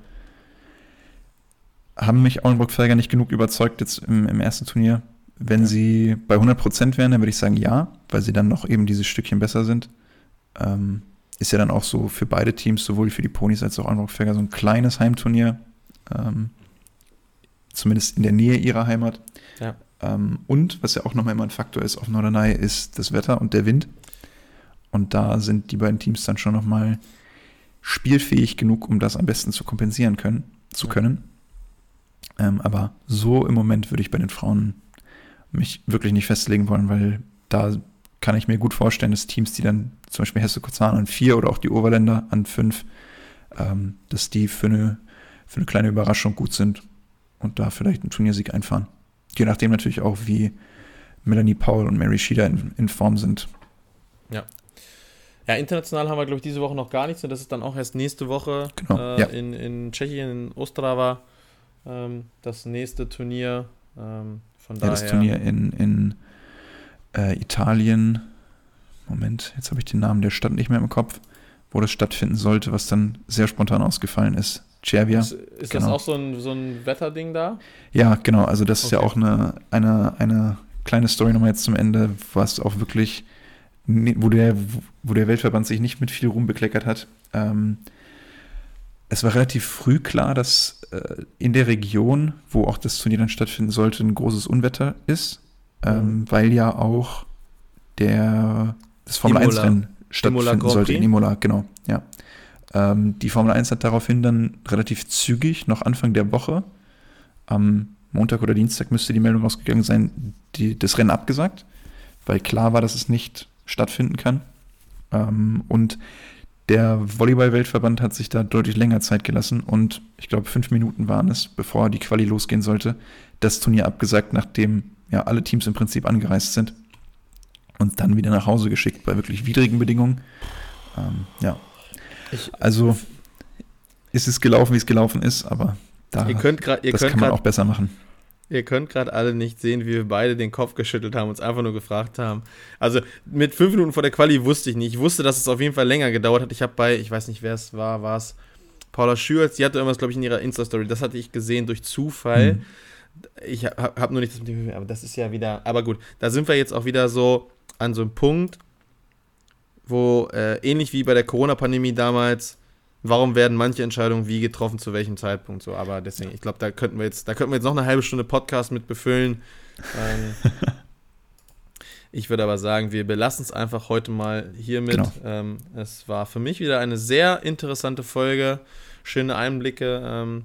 [1.95, 5.03] haben mich Auenburg-Felger nicht genug überzeugt jetzt im, im ersten Turnier.
[5.43, 5.67] Wenn ja.
[5.67, 9.07] sie bei 100% wären, dann würde ich sagen ja, weil sie dann noch eben dieses
[9.07, 9.89] Stückchen besser sind.
[10.59, 11.01] Ähm,
[11.39, 14.35] ist ja dann auch so für beide Teams, sowohl für die Ponys als auch Auenburg-Felger,
[14.35, 15.59] so ein kleines Heimturnier.
[16.15, 16.51] Ähm,
[17.73, 19.19] zumindest in der Nähe ihrer Heimat.
[19.59, 19.75] Ja.
[20.01, 23.41] Ähm, und was ja auch nochmal immer ein Faktor ist auf Norderney, ist das Wetter
[23.41, 23.87] und der Wind.
[24.91, 26.99] Und da sind die beiden Teams dann schon nochmal
[27.81, 31.23] spielfähig genug, um das am besten zu kompensieren können, zu können.
[32.37, 34.75] Ähm, aber so im Moment würde ich bei den Frauen
[35.51, 37.75] mich wirklich nicht festlegen wollen, weil da
[38.21, 41.37] kann ich mir gut vorstellen, dass Teams, die dann zum Beispiel Hesse Kozan an vier
[41.37, 42.85] oder auch die Oberländer an fünf,
[43.57, 44.97] ähm, dass die für eine,
[45.47, 46.83] für eine kleine Überraschung gut sind
[47.39, 48.87] und da vielleicht einen Turniersieg einfahren.
[49.35, 50.51] Je nachdem natürlich auch, wie
[51.23, 53.47] Melanie Paul und Mary Schieder in, in Form sind.
[54.29, 54.45] Ja.
[55.47, 57.63] Ja, international haben wir, glaube ich, diese Woche noch gar nichts und das ist dann
[57.63, 59.25] auch erst nächste Woche genau, äh, ja.
[59.27, 61.21] in, in Tschechien, in Ostrava,
[61.85, 63.65] ähm, das nächste Turnier.
[63.97, 64.41] Ähm,
[64.73, 65.01] von ja, daher.
[65.01, 66.15] das Turnier in, in
[67.15, 68.21] äh, Italien.
[69.07, 71.19] Moment, jetzt habe ich den Namen der Stadt nicht mehr im Kopf,
[71.71, 74.63] wo das stattfinden sollte, was dann sehr spontan ausgefallen ist.
[74.83, 75.19] Cervia.
[75.19, 75.85] Ist, ist genau.
[75.87, 77.59] das auch so ein, so ein Wetterding da?
[77.91, 78.45] Ja, genau.
[78.45, 79.07] Also das ist ja Okay.
[79.07, 83.23] auch eine, eine, eine kleine Story nochmal jetzt zum Ende, was auch wirklich,
[83.85, 84.55] wo der,
[85.03, 87.07] wo der Weltverband sich nicht mit viel Ruhm bekleckert hat.
[87.33, 87.77] Ähm,
[89.11, 93.27] es war relativ früh klar, dass äh, in der Region, wo auch das Turnier dann
[93.27, 95.41] stattfinden sollte, ein großes Unwetter ist,
[95.83, 96.31] ähm, Mhm.
[96.31, 97.25] weil ja auch
[97.97, 101.03] der, das Formel-1-Rennen stattfinden sollte in?
[101.03, 102.01] Imola, genau, ja.
[102.73, 106.63] Ähm, die Formel 1 hat daraufhin dann relativ zügig, noch Anfang der Woche,
[107.47, 111.65] am Montag oder Dienstag müsste die Meldung rausgegangen sein, die, das Rennen abgesagt,
[112.25, 114.39] weil klar war, dass es nicht stattfinden kann.
[115.11, 115.97] Ähm, und
[116.71, 121.27] der Volleyball-Weltverband hat sich da deutlich länger Zeit gelassen und ich glaube, fünf Minuten waren
[121.29, 122.95] es, bevor die Quali losgehen sollte,
[123.41, 126.73] das Turnier abgesagt, nachdem ja alle Teams im Prinzip angereist sind
[127.77, 130.21] und dann wieder nach Hause geschickt bei wirklich widrigen Bedingungen.
[130.97, 131.57] Ähm, ja,
[132.31, 132.97] Ich- also
[134.13, 135.75] ist es gelaufen, wie es gelaufen ist, aber
[136.11, 137.89] da, Ihr könnt ihr das könnt kann man grad, auch besser machen.
[138.51, 141.61] Ihr könnt gerade alle nicht sehen, wie wir beide den Kopf geschüttelt haben, uns einfach
[141.61, 142.43] nur gefragt haben.
[142.79, 144.93] Also mit fünf Minuten vor der Quali wusste ich nicht.
[144.93, 146.51] Ich wusste, dass es auf jeden Fall länger gedauert hat.
[146.51, 148.35] Ich habe bei, ich weiß nicht, wer es war, war es
[148.91, 150.85] Paula Schürz, die hatte irgendwas, glaube ich, in ihrer Insta-Story.
[150.85, 152.55] Das hatte ich gesehen durch Zufall.
[152.55, 152.61] Mhm.
[153.45, 155.99] Ich habe hab nur nicht das mit dem, aber das ist ja wieder, aber gut,
[156.19, 158.57] da sind wir jetzt auch wieder so an so einem Punkt,
[159.85, 162.57] wo äh, ähnlich wie bei der Corona-Pandemie damals,
[163.03, 165.75] warum werden manche Entscheidungen wie getroffen, zu welchem Zeitpunkt so.
[165.75, 168.03] Aber deswegen, ich glaube, da könnten wir jetzt, da könnten wir jetzt noch eine halbe
[168.03, 169.41] Stunde Podcast mit befüllen.
[169.97, 170.35] Ähm,
[172.11, 174.97] ich würde aber sagen, wir belassen es einfach heute mal hiermit.
[174.97, 175.11] Genau.
[175.23, 178.59] Ähm, es war für mich wieder eine sehr interessante Folge,
[179.03, 180.01] schöne Einblicke.
[180.03, 180.43] Ähm,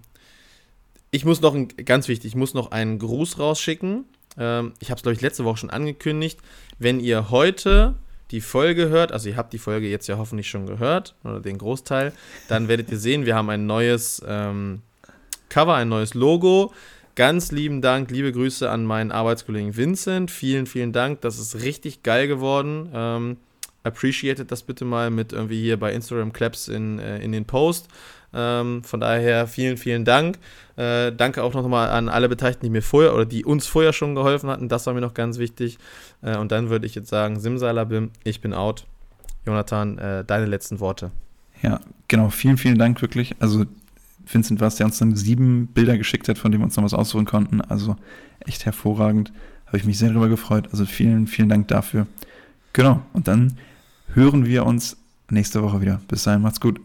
[1.11, 4.05] ich muss noch, ein, ganz wichtig, ich muss noch einen Gruß rausschicken.
[4.39, 6.41] Ähm, ich habe es, glaube ich, letzte Woche schon angekündigt.
[6.79, 7.95] Wenn ihr heute
[8.31, 11.59] die Folge hört, also ihr habt die Folge jetzt ja hoffentlich schon gehört, oder den
[11.59, 12.13] Großteil,
[12.49, 14.83] dann werdet ihr sehen, wir haben ein neues ähm,
[15.49, 16.73] Cover, ein neues Logo.
[17.15, 20.31] Ganz lieben Dank, liebe Grüße an meinen Arbeitskollegen Vincent.
[20.31, 21.23] Vielen, vielen Dank.
[21.23, 22.91] Das ist richtig geil geworden.
[22.93, 23.37] Ähm,
[23.85, 27.89] appreciated das bitte mal mit irgendwie hier bei Instagram Claps in, äh, in den Post.
[28.37, 30.39] Ähm, von daher vielen, vielen Dank.
[30.77, 34.15] Äh, danke auch nochmal an alle Beteiligten, die mir vorher oder die uns vorher schon
[34.15, 34.69] geholfen hatten.
[34.69, 35.79] Das war mir noch ganz wichtig.
[36.23, 38.87] Äh, und dann würde ich jetzt sagen, Simsalabim, ich bin out.
[39.47, 41.13] Jonathan, äh, deine letzten Worte.
[41.63, 42.29] Ja, genau.
[42.29, 43.37] Vielen, vielen Dank wirklich.
[43.39, 43.65] Also
[44.27, 46.85] Vincent war es, der uns dann sieben Bilder geschickt hat, von denen wir uns noch
[46.85, 47.63] was aussuchen konnten.
[47.63, 47.97] Also
[48.41, 49.33] echt hervorragend.
[49.67, 50.69] Habe ich mich sehr darüber gefreut.
[50.73, 52.07] Also vielen, vielen Dank dafür.
[52.73, 53.01] Genau.
[53.15, 53.57] Und dann
[54.13, 54.97] hören wir uns
[55.31, 56.01] nächste Woche wieder.
[56.09, 56.81] Bis dahin, macht's gut.